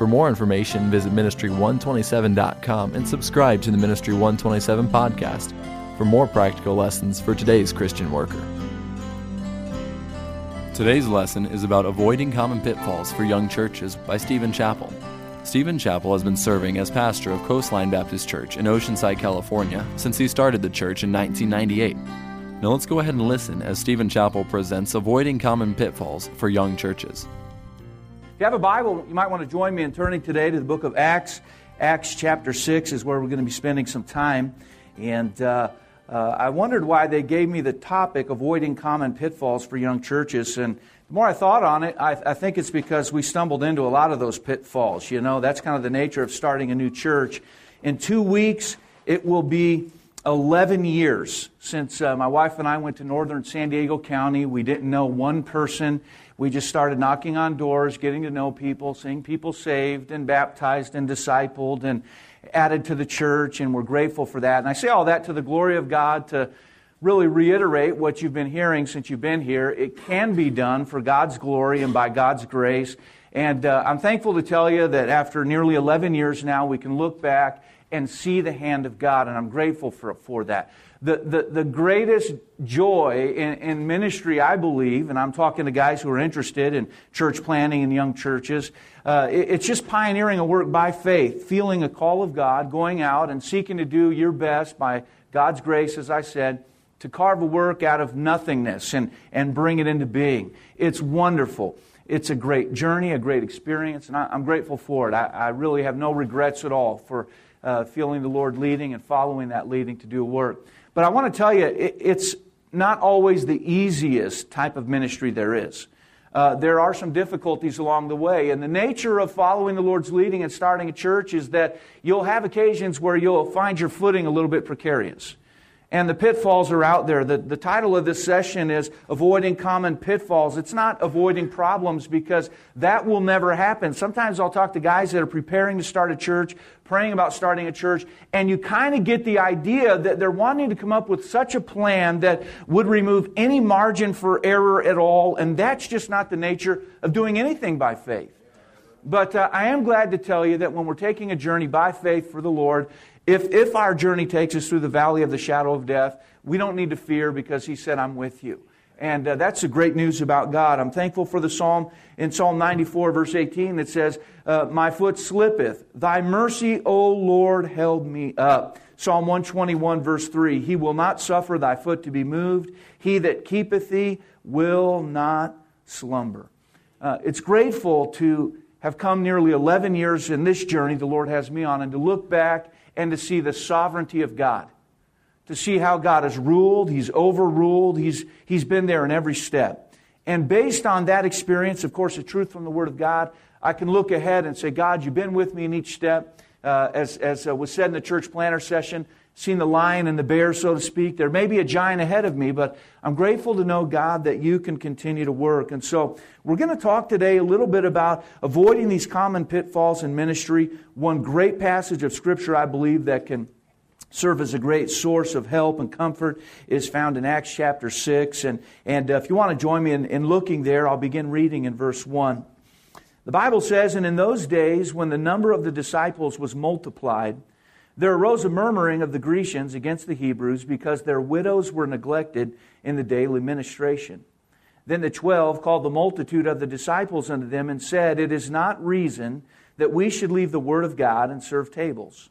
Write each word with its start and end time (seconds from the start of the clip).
For 0.00 0.06
more 0.06 0.30
information, 0.30 0.90
visit 0.90 1.12
ministry127.com 1.12 2.94
and 2.94 3.06
subscribe 3.06 3.60
to 3.60 3.70
the 3.70 3.76
Ministry 3.76 4.14
127 4.14 4.88
podcast 4.88 5.52
for 5.98 6.06
more 6.06 6.26
practical 6.26 6.74
lessons 6.74 7.20
for 7.20 7.34
today's 7.34 7.70
Christian 7.70 8.10
worker. 8.10 8.42
Today's 10.72 11.06
lesson 11.06 11.44
is 11.44 11.64
about 11.64 11.84
avoiding 11.84 12.32
common 12.32 12.62
pitfalls 12.62 13.12
for 13.12 13.24
young 13.24 13.46
churches 13.46 13.94
by 13.94 14.16
Stephen 14.16 14.54
Chappell. 14.54 14.90
Stephen 15.44 15.78
Chappell 15.78 16.14
has 16.14 16.24
been 16.24 16.34
serving 16.34 16.78
as 16.78 16.90
pastor 16.90 17.30
of 17.32 17.42
Coastline 17.42 17.90
Baptist 17.90 18.26
Church 18.26 18.56
in 18.56 18.64
Oceanside, 18.64 19.18
California 19.18 19.84
since 19.96 20.16
he 20.16 20.28
started 20.28 20.62
the 20.62 20.70
church 20.70 21.04
in 21.04 21.12
1998. 21.12 21.94
Now 22.62 22.70
let's 22.70 22.86
go 22.86 23.00
ahead 23.00 23.12
and 23.12 23.28
listen 23.28 23.60
as 23.60 23.78
Stephen 23.78 24.08
Chappell 24.08 24.46
presents 24.46 24.94
Avoiding 24.94 25.38
Common 25.38 25.74
Pitfalls 25.74 26.28
for 26.38 26.48
Young 26.48 26.74
Churches. 26.74 27.28
If 28.40 28.44
you 28.44 28.46
have 28.46 28.54
a 28.54 28.58
Bible, 28.58 29.04
you 29.06 29.14
might 29.14 29.28
want 29.30 29.42
to 29.42 29.46
join 29.46 29.74
me 29.74 29.82
in 29.82 29.92
turning 29.92 30.22
today 30.22 30.50
to 30.50 30.58
the 30.58 30.64
book 30.64 30.82
of 30.82 30.96
Acts. 30.96 31.42
Acts 31.78 32.14
chapter 32.14 32.54
6 32.54 32.90
is 32.90 33.04
where 33.04 33.20
we're 33.20 33.26
going 33.26 33.40
to 33.40 33.44
be 33.44 33.50
spending 33.50 33.84
some 33.84 34.02
time. 34.02 34.54
And 34.96 35.42
uh, 35.42 35.68
uh, 36.08 36.14
I 36.14 36.48
wondered 36.48 36.82
why 36.82 37.06
they 37.06 37.22
gave 37.22 37.50
me 37.50 37.60
the 37.60 37.74
topic, 37.74 38.30
avoiding 38.30 38.76
common 38.76 39.12
pitfalls 39.12 39.66
for 39.66 39.76
young 39.76 40.00
churches. 40.00 40.56
And 40.56 40.76
the 40.76 41.12
more 41.12 41.26
I 41.26 41.34
thought 41.34 41.64
on 41.64 41.82
it, 41.82 41.96
I, 42.00 42.12
I 42.12 42.32
think 42.32 42.56
it's 42.56 42.70
because 42.70 43.12
we 43.12 43.20
stumbled 43.20 43.62
into 43.62 43.82
a 43.82 43.92
lot 43.92 44.10
of 44.10 44.20
those 44.20 44.38
pitfalls. 44.38 45.10
You 45.10 45.20
know, 45.20 45.40
that's 45.40 45.60
kind 45.60 45.76
of 45.76 45.82
the 45.82 45.90
nature 45.90 46.22
of 46.22 46.32
starting 46.32 46.70
a 46.70 46.74
new 46.74 46.88
church. 46.88 47.42
In 47.82 47.98
two 47.98 48.22
weeks, 48.22 48.78
it 49.04 49.26
will 49.26 49.42
be 49.42 49.92
11 50.26 50.84
years 50.84 51.48
since 51.60 52.02
uh, 52.02 52.14
my 52.14 52.26
wife 52.26 52.58
and 52.58 52.68
I 52.68 52.76
went 52.76 52.98
to 52.98 53.04
northern 53.04 53.42
San 53.42 53.70
Diego 53.70 53.98
County. 53.98 54.44
We 54.44 54.62
didn't 54.62 54.88
know 54.88 55.06
one 55.06 55.42
person 55.42 56.00
we 56.36 56.48
just 56.48 56.68
started 56.70 56.98
knocking 56.98 57.36
on 57.36 57.58
doors, 57.58 57.98
getting 57.98 58.22
to 58.22 58.30
know 58.30 58.50
people, 58.50 58.94
seeing 58.94 59.22
people 59.22 59.52
saved 59.52 60.10
and 60.10 60.26
baptized 60.26 60.94
and 60.94 61.06
discipled 61.06 61.84
and 61.84 62.02
added 62.54 62.86
to 62.86 62.94
the 62.94 63.04
church, 63.04 63.60
and 63.60 63.74
we're 63.74 63.82
grateful 63.82 64.24
for 64.24 64.40
that. 64.40 64.58
And 64.60 64.66
I 64.68 64.72
say 64.72 64.88
all 64.88 65.04
that 65.04 65.24
to 65.24 65.34
the 65.34 65.42
glory 65.42 65.76
of 65.76 65.90
God 65.90 66.28
to 66.28 66.48
really 67.02 67.26
reiterate 67.26 67.96
what 67.96 68.22
you've 68.22 68.32
been 68.32 68.50
hearing 68.50 68.86
since 68.86 69.10
you've 69.10 69.20
been 69.20 69.42
here. 69.42 69.70
It 69.70 69.98
can 70.06 70.34
be 70.34 70.48
done 70.48 70.86
for 70.86 71.02
God's 71.02 71.36
glory 71.36 71.82
and 71.82 71.92
by 71.92 72.08
God's 72.08 72.46
grace. 72.46 72.96
And 73.32 73.66
uh, 73.66 73.82
I'm 73.86 73.98
thankful 73.98 74.34
to 74.34 74.42
tell 74.42 74.70
you 74.70 74.88
that 74.88 75.10
after 75.10 75.44
nearly 75.44 75.74
11 75.74 76.14
years 76.14 76.42
now, 76.42 76.64
we 76.64 76.78
can 76.78 76.96
look 76.96 77.20
back 77.20 77.62
and 77.92 78.08
see 78.08 78.40
the 78.40 78.52
hand 78.52 78.86
of 78.86 78.98
God, 78.98 79.28
and 79.28 79.36
I'm 79.36 79.48
grateful 79.48 79.90
for, 79.90 80.14
for 80.14 80.44
that 80.44 80.72
the, 81.02 81.16
the, 81.16 81.42
the 81.50 81.64
greatest 81.64 82.34
joy 82.62 83.32
in, 83.34 83.54
in, 83.54 83.86
ministry, 83.86 84.38
I 84.38 84.56
believe, 84.56 85.08
and 85.08 85.18
I'm 85.18 85.32
talking 85.32 85.64
to 85.64 85.70
guys 85.70 86.02
who 86.02 86.10
are 86.10 86.18
interested 86.18 86.74
in 86.74 86.88
church 87.12 87.42
planting 87.42 87.82
and 87.82 87.92
young 87.92 88.12
churches, 88.12 88.70
uh, 89.06 89.28
it, 89.30 89.48
it's 89.48 89.66
just 89.66 89.88
pioneering 89.88 90.38
a 90.38 90.44
work 90.44 90.70
by 90.70 90.92
faith, 90.92 91.44
feeling 91.44 91.82
a 91.82 91.88
call 91.88 92.22
of 92.22 92.34
God, 92.34 92.70
going 92.70 93.00
out 93.00 93.30
and 93.30 93.42
seeking 93.42 93.78
to 93.78 93.86
do 93.86 94.10
your 94.10 94.30
best 94.30 94.78
by 94.78 95.04
God's 95.32 95.62
grace, 95.62 95.96
as 95.96 96.10
I 96.10 96.20
said, 96.20 96.64
to 96.98 97.08
carve 97.08 97.40
a 97.40 97.46
work 97.46 97.82
out 97.82 98.02
of 98.02 98.14
nothingness 98.14 98.92
and, 98.92 99.10
and 99.32 99.54
bring 99.54 99.78
it 99.78 99.86
into 99.86 100.04
being. 100.04 100.54
It's 100.76 101.00
wonderful. 101.00 101.78
It's 102.06 102.28
a 102.28 102.34
great 102.34 102.74
journey, 102.74 103.12
a 103.12 103.18
great 103.18 103.42
experience, 103.42 104.08
and 104.08 104.16
I, 104.18 104.28
am 104.32 104.44
grateful 104.44 104.76
for 104.76 105.08
it. 105.08 105.14
I, 105.14 105.26
I, 105.26 105.48
really 105.50 105.84
have 105.84 105.96
no 105.96 106.12
regrets 106.12 106.64
at 106.64 106.72
all 106.72 106.98
for 106.98 107.28
uh, 107.62 107.84
feeling 107.84 108.22
the 108.22 108.28
Lord 108.28 108.58
leading 108.58 108.94
and 108.94 109.04
following 109.04 109.48
that 109.48 109.68
leading 109.68 109.96
to 109.98 110.06
do 110.06 110.24
work. 110.24 110.66
But 110.94 111.04
I 111.04 111.08
want 111.08 111.32
to 111.32 111.36
tell 111.36 111.52
you, 111.52 111.66
it, 111.66 111.96
it's 112.00 112.34
not 112.72 113.00
always 113.00 113.46
the 113.46 113.72
easiest 113.72 114.50
type 114.50 114.76
of 114.76 114.88
ministry 114.88 115.30
there 115.30 115.54
is. 115.54 115.86
Uh, 116.32 116.54
there 116.54 116.78
are 116.78 116.94
some 116.94 117.12
difficulties 117.12 117.78
along 117.78 118.08
the 118.08 118.16
way. 118.16 118.50
And 118.50 118.62
the 118.62 118.68
nature 118.68 119.18
of 119.18 119.32
following 119.32 119.74
the 119.74 119.82
Lord's 119.82 120.12
leading 120.12 120.44
and 120.44 120.52
starting 120.52 120.88
a 120.88 120.92
church 120.92 121.34
is 121.34 121.50
that 121.50 121.80
you'll 122.02 122.24
have 122.24 122.44
occasions 122.44 123.00
where 123.00 123.16
you'll 123.16 123.50
find 123.50 123.80
your 123.80 123.88
footing 123.88 124.26
a 124.26 124.30
little 124.30 124.50
bit 124.50 124.64
precarious 124.64 125.36
and 125.92 126.08
the 126.08 126.14
pitfalls 126.14 126.70
are 126.70 126.84
out 126.84 127.08
there. 127.08 127.24
The, 127.24 127.36
the 127.38 127.56
title 127.56 127.96
of 127.96 128.04
this 128.04 128.22
session 128.22 128.70
is 128.70 128.90
Avoiding 129.08 129.56
Common 129.56 129.96
Pitfalls. 129.96 130.56
It's 130.56 130.72
not 130.72 131.02
avoiding 131.02 131.48
problems 131.48 132.06
because 132.06 132.48
that 132.76 133.06
will 133.06 133.20
never 133.20 133.56
happen. 133.56 133.92
Sometimes 133.92 134.38
I'll 134.38 134.50
talk 134.50 134.74
to 134.74 134.80
guys 134.80 135.10
that 135.10 135.20
are 135.20 135.26
preparing 135.26 135.78
to 135.78 135.84
start 135.84 136.12
a 136.12 136.16
church, 136.16 136.54
praying 136.84 137.12
about 137.12 137.34
starting 137.34 137.66
a 137.66 137.72
church, 137.72 138.06
and 138.32 138.48
you 138.48 138.56
kind 138.56 138.94
of 138.94 139.02
get 139.02 139.24
the 139.24 139.40
idea 139.40 139.98
that 139.98 140.20
they're 140.20 140.30
wanting 140.30 140.70
to 140.70 140.76
come 140.76 140.92
up 140.92 141.08
with 141.08 141.28
such 141.28 141.56
a 141.56 141.60
plan 141.60 142.20
that 142.20 142.44
would 142.68 142.86
remove 142.86 143.28
any 143.36 143.58
margin 143.58 144.12
for 144.12 144.40
error 144.46 144.80
at 144.82 144.96
all, 144.96 145.34
and 145.34 145.56
that's 145.56 145.88
just 145.88 146.08
not 146.08 146.30
the 146.30 146.36
nature 146.36 146.82
of 147.02 147.12
doing 147.12 147.36
anything 147.36 147.78
by 147.78 147.96
faith. 147.96 148.30
But 149.04 149.34
uh, 149.34 149.48
I 149.52 149.68
am 149.68 149.84
glad 149.84 150.10
to 150.10 150.18
tell 150.18 150.44
you 150.44 150.58
that 150.58 150.72
when 150.72 150.84
we're 150.84 150.94
taking 150.94 151.32
a 151.32 151.36
journey 151.36 151.66
by 151.66 151.92
faith 151.92 152.30
for 152.30 152.42
the 152.42 152.50
Lord, 152.50 152.90
if, 153.26 153.52
if 153.52 153.76
our 153.76 153.94
journey 153.94 154.26
takes 154.26 154.54
us 154.54 154.68
through 154.68 154.80
the 154.80 154.88
valley 154.88 155.22
of 155.22 155.30
the 155.30 155.38
shadow 155.38 155.74
of 155.74 155.86
death, 155.86 156.20
we 156.44 156.58
don't 156.58 156.76
need 156.76 156.90
to 156.90 156.96
fear 156.96 157.32
because 157.32 157.66
He 157.66 157.76
said, 157.76 157.98
I'm 157.98 158.16
with 158.16 158.42
you. 158.42 158.62
And 158.98 159.26
uh, 159.26 159.36
that's 159.36 159.62
the 159.62 159.68
great 159.68 159.96
news 159.96 160.20
about 160.20 160.52
God. 160.52 160.78
I'm 160.78 160.90
thankful 160.90 161.24
for 161.24 161.40
the 161.40 161.48
psalm 161.48 161.90
in 162.18 162.30
Psalm 162.30 162.58
94, 162.58 163.12
verse 163.12 163.34
18, 163.34 163.76
that 163.76 163.88
says, 163.88 164.18
uh, 164.44 164.66
My 164.70 164.90
foot 164.90 165.18
slippeth. 165.18 165.84
Thy 165.94 166.20
mercy, 166.20 166.82
O 166.84 167.12
Lord, 167.12 167.66
held 167.66 168.06
me 168.06 168.34
up. 168.36 168.78
Psalm 168.98 169.24
121, 169.24 170.02
verse 170.02 170.28
3 170.28 170.60
He 170.60 170.76
will 170.76 170.92
not 170.92 171.20
suffer 171.20 171.56
thy 171.56 171.76
foot 171.76 172.02
to 172.02 172.10
be 172.10 172.22
moved. 172.22 172.72
He 172.98 173.18
that 173.18 173.46
keepeth 173.46 173.88
thee 173.88 174.18
will 174.44 175.02
not 175.02 175.56
slumber. 175.86 176.50
Uh, 177.00 177.16
it's 177.24 177.40
grateful 177.40 178.08
to 178.08 178.58
have 178.80 178.98
come 178.98 179.22
nearly 179.22 179.52
11 179.52 179.94
years 179.94 180.28
in 180.28 180.44
this 180.44 180.64
journey 180.64 180.94
the 180.94 181.06
Lord 181.06 181.28
has 181.28 181.50
me 181.50 181.64
on 181.64 181.80
and 181.80 181.92
to 181.92 181.98
look 181.98 182.28
back 182.28 182.70
and 182.96 183.10
to 183.10 183.16
see 183.16 183.40
the 183.40 183.52
sovereignty 183.52 184.22
of 184.22 184.36
God, 184.36 184.68
to 185.46 185.56
see 185.56 185.78
how 185.78 185.98
God 185.98 186.24
has 186.24 186.38
ruled, 186.38 186.90
He's 186.90 187.10
overruled, 187.10 187.98
He's, 187.98 188.24
he's 188.46 188.64
been 188.64 188.86
there 188.86 189.04
in 189.04 189.10
every 189.10 189.34
step. 189.34 189.94
And 190.26 190.48
based 190.48 190.86
on 190.86 191.06
that 191.06 191.24
experience, 191.24 191.84
of 191.84 191.92
course, 191.92 192.16
the 192.16 192.22
truth 192.22 192.52
from 192.52 192.64
the 192.64 192.70
Word 192.70 192.88
of 192.88 192.96
God, 192.96 193.30
I 193.62 193.72
can 193.72 193.90
look 193.90 194.10
ahead 194.10 194.46
and 194.46 194.56
say, 194.56 194.70
God, 194.70 195.04
you've 195.04 195.14
been 195.14 195.32
with 195.32 195.54
me 195.54 195.64
in 195.64 195.74
each 195.74 195.94
step. 195.94 196.40
Uh, 196.62 196.90
as 196.92 197.16
as 197.16 197.46
uh, 197.46 197.56
was 197.56 197.72
said 197.72 197.86
in 197.86 197.92
the 197.92 198.02
church 198.02 198.30
planter 198.30 198.60
session, 198.60 199.06
seen 199.34 199.58
the 199.58 199.66
lion 199.66 200.06
and 200.06 200.18
the 200.18 200.22
bear, 200.22 200.52
so 200.52 200.74
to 200.74 200.80
speak. 200.80 201.16
There 201.16 201.30
may 201.30 201.46
be 201.46 201.58
a 201.58 201.64
giant 201.64 202.02
ahead 202.02 202.24
of 202.24 202.36
me, 202.36 202.50
but 202.50 202.76
I'm 203.02 203.14
grateful 203.14 203.54
to 203.54 203.64
know, 203.64 203.84
God, 203.84 204.24
that 204.24 204.42
you 204.42 204.60
can 204.60 204.76
continue 204.76 205.24
to 205.24 205.32
work. 205.32 205.72
And 205.72 205.82
so 205.82 206.18
we're 206.44 206.56
going 206.56 206.74
to 206.74 206.80
talk 206.80 207.08
today 207.08 207.38
a 207.38 207.44
little 207.44 207.66
bit 207.66 207.84
about 207.84 208.24
avoiding 208.42 208.88
these 208.88 209.06
common 209.06 209.46
pitfalls 209.46 210.02
in 210.02 210.14
ministry. 210.14 210.70
One 210.94 211.22
great 211.22 211.58
passage 211.58 212.02
of 212.02 212.12
Scripture, 212.12 212.54
I 212.54 212.66
believe, 212.66 213.06
that 213.06 213.26
can 213.26 213.48
serve 214.10 214.40
as 214.40 214.54
a 214.54 214.58
great 214.58 214.90
source 214.90 215.34
of 215.34 215.46
help 215.46 215.80
and 215.80 215.90
comfort 215.90 216.40
is 216.66 216.88
found 216.88 217.16
in 217.16 217.24
Acts 217.24 217.54
chapter 217.54 217.88
6. 217.88 218.44
And, 218.44 218.62
and 218.84 219.10
uh, 219.10 219.14
if 219.14 219.30
you 219.30 219.36
want 219.36 219.58
to 219.58 219.62
join 219.62 219.82
me 219.82 219.92
in, 219.92 220.04
in 220.04 220.26
looking 220.26 220.64
there, 220.64 220.88
I'll 220.88 220.96
begin 220.96 221.30
reading 221.30 221.64
in 221.64 221.74
verse 221.74 222.04
1. 222.04 222.44
The 223.24 223.32
Bible 223.32 223.60
says, 223.60 223.94
And 223.94 224.04
in 224.04 224.16
those 224.16 224.46
days, 224.46 224.92
when 224.92 225.08
the 225.08 225.18
number 225.18 225.52
of 225.52 225.62
the 225.62 225.70
disciples 225.70 226.38
was 226.38 226.54
multiplied, 226.54 227.40
there 228.00 228.14
arose 228.14 228.46
a 228.46 228.48
murmuring 228.48 229.02
of 229.02 229.12
the 229.12 229.18
Grecians 229.18 229.74
against 229.74 230.06
the 230.06 230.14
Hebrews 230.14 230.64
because 230.64 231.02
their 231.02 231.20
widows 231.20 231.70
were 231.70 231.86
neglected 231.86 232.54
in 232.82 232.96
the 232.96 233.02
daily 233.02 233.40
ministration. 233.40 234.24
Then 234.86 235.02
the 235.02 235.10
twelve 235.10 235.60
called 235.60 235.82
the 235.82 235.90
multitude 235.90 236.46
of 236.46 236.60
the 236.60 236.66
disciples 236.66 237.28
unto 237.28 237.46
them 237.46 237.68
and 237.68 237.82
said, 237.82 238.18
It 238.18 238.32
is 238.32 238.50
not 238.50 238.82
reason 238.82 239.42
that 239.76 239.92
we 239.92 240.08
should 240.08 240.30
leave 240.30 240.50
the 240.50 240.58
word 240.58 240.84
of 240.84 240.96
God 240.96 241.28
and 241.28 241.42
serve 241.42 241.70
tables. 241.70 242.30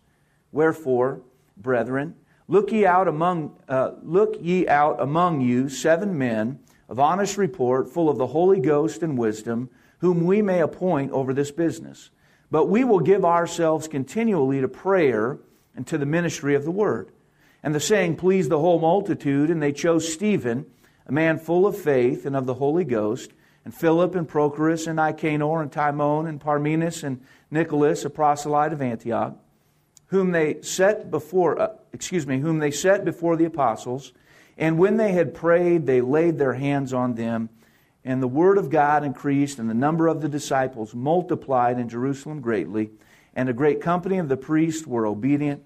Wherefore, 0.51 1.21
brethren, 1.55 2.15
look 2.47 2.71
ye 2.71 2.87
out 2.87 3.07
among 3.07 3.55
uh, 3.67 3.91
look 4.01 4.37
ye 4.41 4.67
out 4.67 4.99
among 4.99 5.41
you 5.41 5.69
seven 5.69 6.17
men 6.17 6.59
of 6.89 6.99
honest 6.99 7.37
report, 7.37 7.91
full 7.91 8.09
of 8.09 8.17
the 8.17 8.27
Holy 8.27 8.59
Ghost 8.59 9.03
and 9.03 9.19
wisdom, 9.19 9.69
whom 9.99 10.25
we 10.25 10.41
may 10.41 10.61
appoint 10.61 11.11
over 11.11 11.31
this 11.31 11.51
business. 11.51 12.09
But 12.49 12.65
we 12.65 12.83
will 12.83 13.01
give 13.01 13.23
ourselves 13.23 13.87
continually 13.87 14.61
to 14.61 14.67
prayer 14.67 15.37
and 15.79 15.87
to 15.87 15.97
the 15.97 16.05
ministry 16.05 16.55
of 16.55 16.65
the 16.65 16.71
word. 16.71 17.09
And 17.63 17.73
the 17.73 17.79
saying 17.79 18.17
pleased 18.17 18.51
the 18.51 18.59
whole 18.59 18.79
multitude, 18.79 19.49
and 19.49 19.63
they 19.63 19.71
chose 19.71 20.11
Stephen, 20.11 20.65
a 21.07 21.13
man 21.13 21.39
full 21.39 21.65
of 21.65 21.77
faith 21.77 22.25
and 22.25 22.35
of 22.35 22.45
the 22.45 22.55
Holy 22.55 22.83
Ghost, 22.83 23.31
and 23.63 23.73
Philip 23.73 24.13
and 24.13 24.27
Prochorus 24.27 24.87
and 24.87 24.97
Nicanor 24.97 25.61
and 25.61 25.71
Timon 25.71 26.27
and 26.27 26.37
Parmenas 26.37 27.05
and 27.05 27.21
Nicholas, 27.49 28.03
a 28.03 28.09
proselyte 28.09 28.73
of 28.73 28.81
Antioch, 28.81 29.37
whom 30.07 30.31
they 30.31 30.61
set 30.63 31.09
before, 31.09 31.57
uh, 31.57 31.69
excuse 31.93 32.27
me, 32.27 32.39
whom 32.39 32.59
they 32.59 32.71
set 32.71 33.05
before 33.05 33.37
the 33.37 33.45
apostles. 33.45 34.11
And 34.57 34.77
when 34.79 34.97
they 34.97 35.13
had 35.13 35.33
prayed, 35.33 35.85
they 35.85 36.01
laid 36.01 36.37
their 36.37 36.55
hands 36.55 36.91
on 36.91 37.15
them. 37.15 37.47
And 38.03 38.21
the 38.21 38.27
word 38.27 38.57
of 38.57 38.69
God 38.69 39.05
increased, 39.05 39.59
and 39.59 39.69
the 39.69 39.73
number 39.73 40.09
of 40.09 40.19
the 40.19 40.27
disciples 40.27 40.93
multiplied 40.93 41.79
in 41.79 41.87
Jerusalem 41.87 42.41
greatly. 42.41 42.89
And 43.33 43.47
a 43.47 43.53
great 43.53 43.79
company 43.79 44.17
of 44.17 44.27
the 44.27 44.35
priests 44.35 44.85
were 44.85 45.05
obedient 45.05 45.63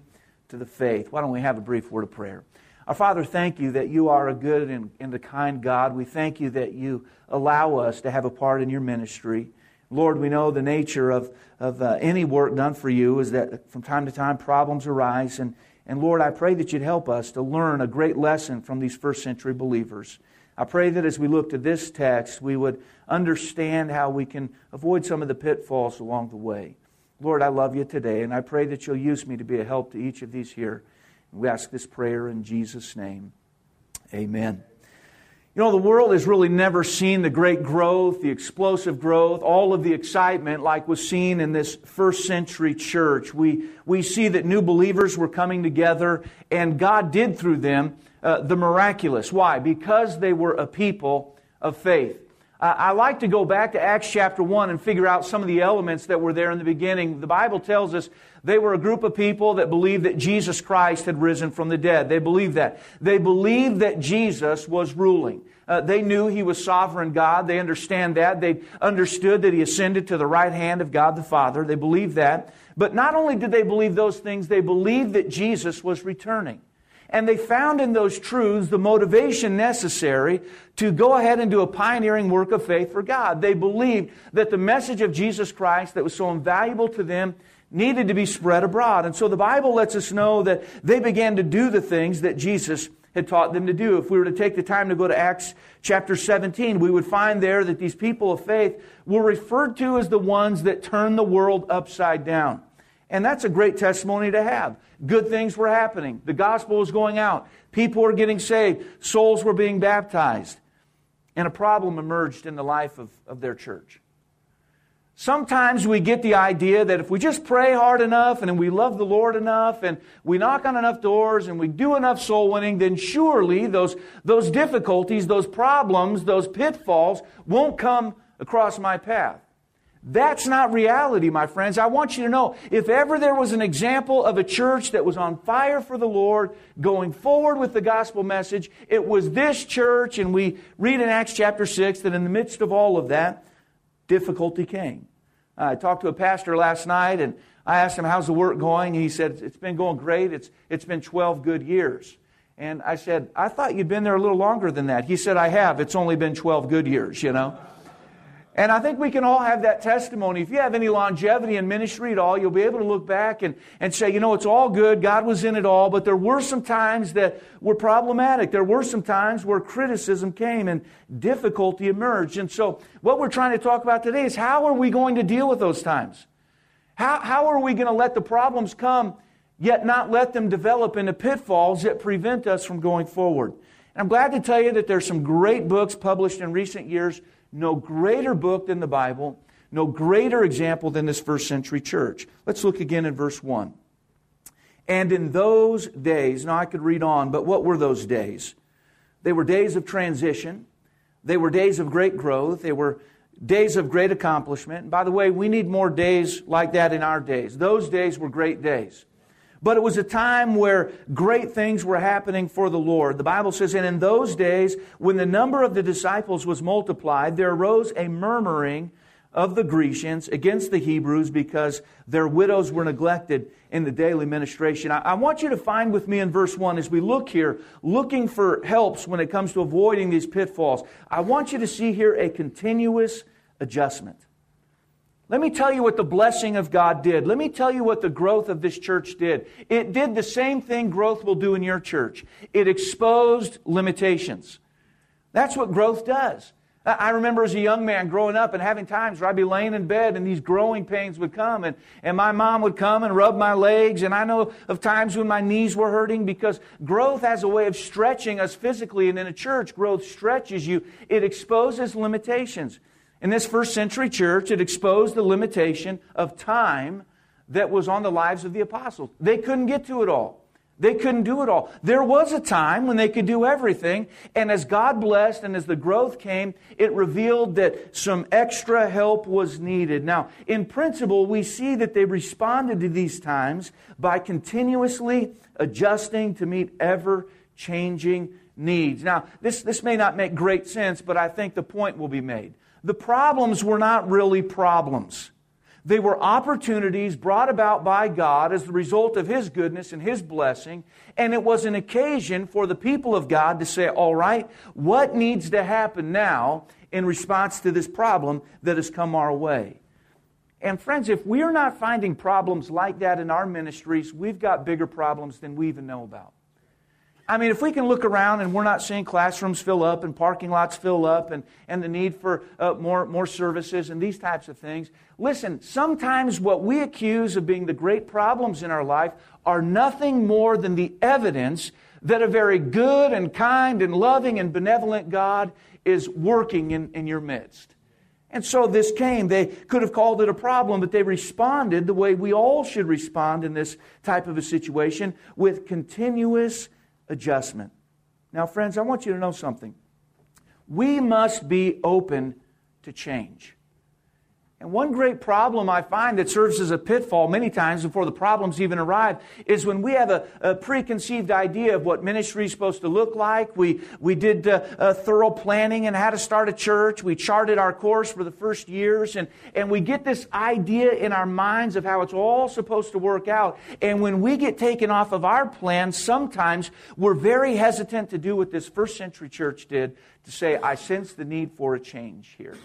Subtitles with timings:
[0.48, 1.10] to the faith.
[1.10, 2.44] Why don't we have a brief word of prayer?
[2.86, 5.94] Our Father, thank you that you are a good and, and a kind God.
[5.94, 9.48] We thank you that you allow us to have a part in your ministry.
[9.90, 13.70] Lord, we know the nature of, of uh, any work done for you is that
[13.70, 15.38] from time to time problems arise.
[15.38, 15.54] And,
[15.86, 18.96] and Lord, I pray that you'd help us to learn a great lesson from these
[18.96, 20.18] first century believers.
[20.56, 24.50] I pray that as we look to this text, we would understand how we can
[24.72, 26.76] avoid some of the pitfalls along the way.
[27.24, 29.64] Lord, I love you today, and I pray that you'll use me to be a
[29.64, 30.84] help to each of these here.
[31.32, 33.32] We ask this prayer in Jesus' name.
[34.12, 34.62] Amen.
[35.54, 39.72] You know, the world has really never seen the great growth, the explosive growth, all
[39.72, 43.32] of the excitement like was seen in this first century church.
[43.32, 48.42] We, we see that new believers were coming together, and God did through them uh,
[48.42, 49.32] the miraculous.
[49.32, 49.60] Why?
[49.60, 52.20] Because they were a people of faith.
[52.66, 55.60] I like to go back to Acts chapter 1 and figure out some of the
[55.60, 57.20] elements that were there in the beginning.
[57.20, 58.08] The Bible tells us
[58.42, 61.76] they were a group of people that believed that Jesus Christ had risen from the
[61.76, 62.08] dead.
[62.08, 62.80] They believed that.
[63.02, 65.42] They believed that Jesus was ruling.
[65.68, 67.46] Uh, they knew he was sovereign God.
[67.46, 68.40] They understand that.
[68.40, 71.64] They understood that he ascended to the right hand of God the Father.
[71.64, 72.54] They believed that.
[72.78, 76.62] But not only did they believe those things, they believed that Jesus was returning.
[77.10, 80.40] And they found in those truths the motivation necessary
[80.76, 83.40] to go ahead and do a pioneering work of faith for God.
[83.40, 87.34] They believed that the message of Jesus Christ that was so invaluable to them
[87.70, 89.04] needed to be spread abroad.
[89.04, 92.36] And so the Bible lets us know that they began to do the things that
[92.36, 93.98] Jesus had taught them to do.
[93.98, 97.06] If we were to take the time to go to Acts chapter 17, we would
[97.06, 101.16] find there that these people of faith were referred to as the ones that turned
[101.16, 102.62] the world upside down.
[103.10, 104.76] And that's a great testimony to have.
[105.06, 106.22] Good things were happening.
[106.24, 107.48] The gospel was going out.
[107.72, 108.84] People were getting saved.
[109.04, 110.58] Souls were being baptized.
[111.36, 114.00] And a problem emerged in the life of, of their church.
[115.16, 118.98] Sometimes we get the idea that if we just pray hard enough and we love
[118.98, 122.78] the Lord enough and we knock on enough doors and we do enough soul winning,
[122.78, 129.43] then surely those, those difficulties, those problems, those pitfalls won't come across my path.
[130.06, 131.78] That's not reality, my friends.
[131.78, 135.02] I want you to know if ever there was an example of a church that
[135.02, 139.64] was on fire for the Lord, going forward with the gospel message, it was this
[139.64, 140.18] church.
[140.18, 143.46] And we read in Acts chapter 6 that in the midst of all of that,
[144.06, 145.08] difficulty came.
[145.56, 147.34] I talked to a pastor last night and
[147.64, 148.92] I asked him, How's the work going?
[148.92, 150.34] He said, It's been going great.
[150.34, 152.14] It's, it's been 12 good years.
[152.58, 155.06] And I said, I thought you'd been there a little longer than that.
[155.06, 155.80] He said, I have.
[155.80, 157.58] It's only been 12 good years, you know.
[158.56, 160.40] And I think we can all have that testimony.
[160.40, 163.42] If you have any longevity in ministry at all, you'll be able to look back
[163.42, 165.02] and, and say, you know, it's all good.
[165.02, 165.90] God was in it all.
[165.90, 168.52] But there were some times that were problematic.
[168.52, 170.84] There were some times where criticism came and
[171.18, 172.38] difficulty emerged.
[172.38, 175.24] And so what we're trying to talk about today is how are we going to
[175.24, 176.28] deal with those times?
[176.94, 179.14] How, how are we going to let the problems come,
[179.58, 183.50] yet not let them develop into pitfalls that prevent us from going forward?
[183.50, 187.20] And I'm glad to tell you that there's some great books published in recent years
[187.54, 189.38] no greater book than the Bible,
[189.70, 192.26] no greater example than this first century church.
[192.44, 193.72] Let's look again in verse 1.
[194.86, 198.54] And in those days, now I could read on, but what were those days?
[199.22, 200.66] They were days of transition.
[201.22, 202.60] They were days of great growth.
[202.60, 203.00] They were
[203.44, 204.82] days of great accomplishment.
[204.82, 207.56] And by the way, we need more days like that in our days.
[207.56, 209.06] Those days were great days.
[209.64, 213.16] But it was a time where great things were happening for the Lord.
[213.16, 217.38] The Bible says, And in those days, when the number of the disciples was multiplied,
[217.38, 218.90] there arose a murmuring
[219.32, 224.92] of the Grecians against the Hebrews because their widows were neglected in the daily ministration.
[224.92, 228.28] I, want you to find with me in verse 1 as we look here, looking
[228.28, 230.82] for helps when it comes to avoiding these pitfalls.
[231.08, 233.24] I want you to see here a continuous
[233.60, 234.18] adjustment.
[235.34, 237.26] Let me tell you what the blessing of God did.
[237.26, 239.48] Let me tell you what the growth of this church did.
[239.68, 242.24] It did the same thing growth will do in your church.
[242.52, 244.60] It exposed limitations.
[245.32, 246.52] That's what growth does.
[246.86, 249.74] I remember as a young man growing up and having times where I'd be laying
[249.74, 251.74] in bed and these growing pains would come and,
[252.04, 254.02] and my mom would come and rub my legs.
[254.02, 257.66] And I know of times when my knees were hurting because growth has a way
[257.66, 259.08] of stretching us physically.
[259.08, 260.84] And in a church, growth stretches you.
[261.08, 262.78] It exposes limitations.
[263.24, 267.04] In this first century church, it exposed the limitation of time
[267.48, 269.08] that was on the lives of the apostles.
[269.18, 270.44] They couldn't get to it all.
[270.78, 271.72] They couldn't do it all.
[271.82, 275.64] There was a time when they could do everything, and as God blessed and as
[275.64, 280.04] the growth came, it revealed that some extra help was needed.
[280.04, 286.44] Now, in principle, we see that they responded to these times by continuously adjusting to
[286.44, 287.26] meet ever
[287.56, 289.02] changing needs.
[289.02, 292.20] Now, this, this may not make great sense, but I think the point will be
[292.20, 292.52] made.
[292.84, 295.30] The problems were not really problems.
[295.86, 300.22] They were opportunities brought about by God as the result of His goodness and His
[300.22, 300.84] blessing.
[301.16, 305.14] And it was an occasion for the people of God to say, all right, what
[305.14, 309.80] needs to happen now in response to this problem that has come our way?
[310.60, 314.86] And friends, if we're not finding problems like that in our ministries, we've got bigger
[314.86, 316.32] problems than we even know about.
[317.26, 320.14] I mean, if we can look around and we're not seeing classrooms fill up and
[320.14, 324.18] parking lots fill up and, and the need for uh, more, more services and these
[324.18, 328.84] types of things, listen, sometimes what we accuse of being the great problems in our
[328.84, 329.12] life
[329.46, 334.52] are nothing more than the evidence that a very good and kind and loving and
[334.52, 335.50] benevolent God
[335.86, 337.74] is working in, in your midst.
[338.28, 339.28] And so this came.
[339.28, 342.86] They could have called it a problem, but they responded the way we all should
[342.86, 346.68] respond in this type of a situation with continuous
[347.08, 347.72] adjustment.
[348.32, 349.74] Now, friends, I want you to know something.
[350.66, 352.36] We must be open
[352.82, 353.56] to change.
[354.60, 358.12] And one great problem I find that serves as a pitfall many times before the
[358.12, 362.52] problems even arrive is when we have a, a preconceived idea of what ministry is
[362.52, 363.56] supposed to look like.
[363.56, 367.02] We, we did uh, a thorough planning and how to start a church.
[367.02, 371.12] We charted our course for the first years, and, and we get this idea in
[371.12, 373.58] our minds of how it's all supposed to work out.
[373.82, 378.36] And when we get taken off of our plan, sometimes we're very hesitant to do
[378.36, 382.34] what this first century church did to say, I sense the need for a change
[382.38, 382.56] here.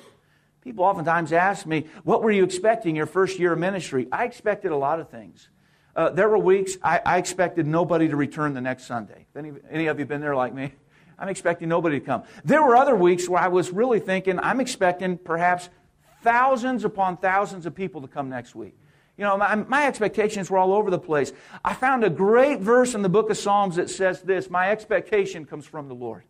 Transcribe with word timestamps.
People 0.69 0.85
oftentimes 0.85 1.33
ask 1.33 1.65
me, 1.65 1.87
What 2.03 2.21
were 2.21 2.29
you 2.29 2.43
expecting 2.43 2.95
your 2.95 3.07
first 3.07 3.39
year 3.39 3.53
of 3.53 3.57
ministry? 3.57 4.07
I 4.11 4.25
expected 4.25 4.71
a 4.71 4.75
lot 4.75 4.99
of 4.99 5.09
things. 5.09 5.49
Uh, 5.95 6.11
there 6.11 6.29
were 6.29 6.37
weeks 6.37 6.77
I, 6.83 7.01
I, 7.03 7.17
expected 7.17 7.65
nobody 7.65 8.07
to 8.07 8.15
return 8.15 8.53
the 8.53 8.61
next 8.61 8.85
Sunday. 8.85 9.25
Any, 9.35 9.51
any 9.71 9.87
of 9.87 9.97
you 9.97 10.05
been 10.05 10.21
there 10.21 10.35
like 10.35 10.53
me? 10.53 10.73
I'm 11.17 11.27
expecting 11.27 11.69
nobody 11.69 11.99
to 11.99 12.05
come. 12.05 12.21
There 12.45 12.61
were 12.61 12.75
other 12.75 12.95
weeks 12.95 13.27
where 13.27 13.41
I 13.41 13.47
was 13.47 13.71
really 13.71 13.99
thinking, 13.99 14.37
I'm 14.39 14.59
expecting 14.59 15.17
perhaps 15.17 15.69
thousands 16.21 16.83
upon 16.85 17.17
thousands 17.17 17.65
of 17.65 17.73
people 17.73 18.01
to 18.01 18.07
come 18.07 18.29
next 18.29 18.53
week. 18.53 18.77
You 19.17 19.23
know, 19.23 19.37
my, 19.37 19.55
my, 19.55 19.87
expectations 19.87 20.51
were 20.51 20.59
all 20.59 20.73
over 20.73 20.91
the 20.91 20.99
place. 20.99 21.33
I 21.65 21.73
found 21.73 22.03
a 22.03 22.11
great 22.11 22.59
verse 22.59 22.93
in 22.93 23.01
the 23.01 23.09
book 23.09 23.31
of 23.31 23.39
Psalms 23.39 23.77
that 23.77 23.89
says 23.89 24.21
this 24.21 24.51
My 24.51 24.69
expectation 24.69 25.45
comes 25.45 25.65
from 25.65 25.87
the 25.87 25.95
Lord. 25.95 26.25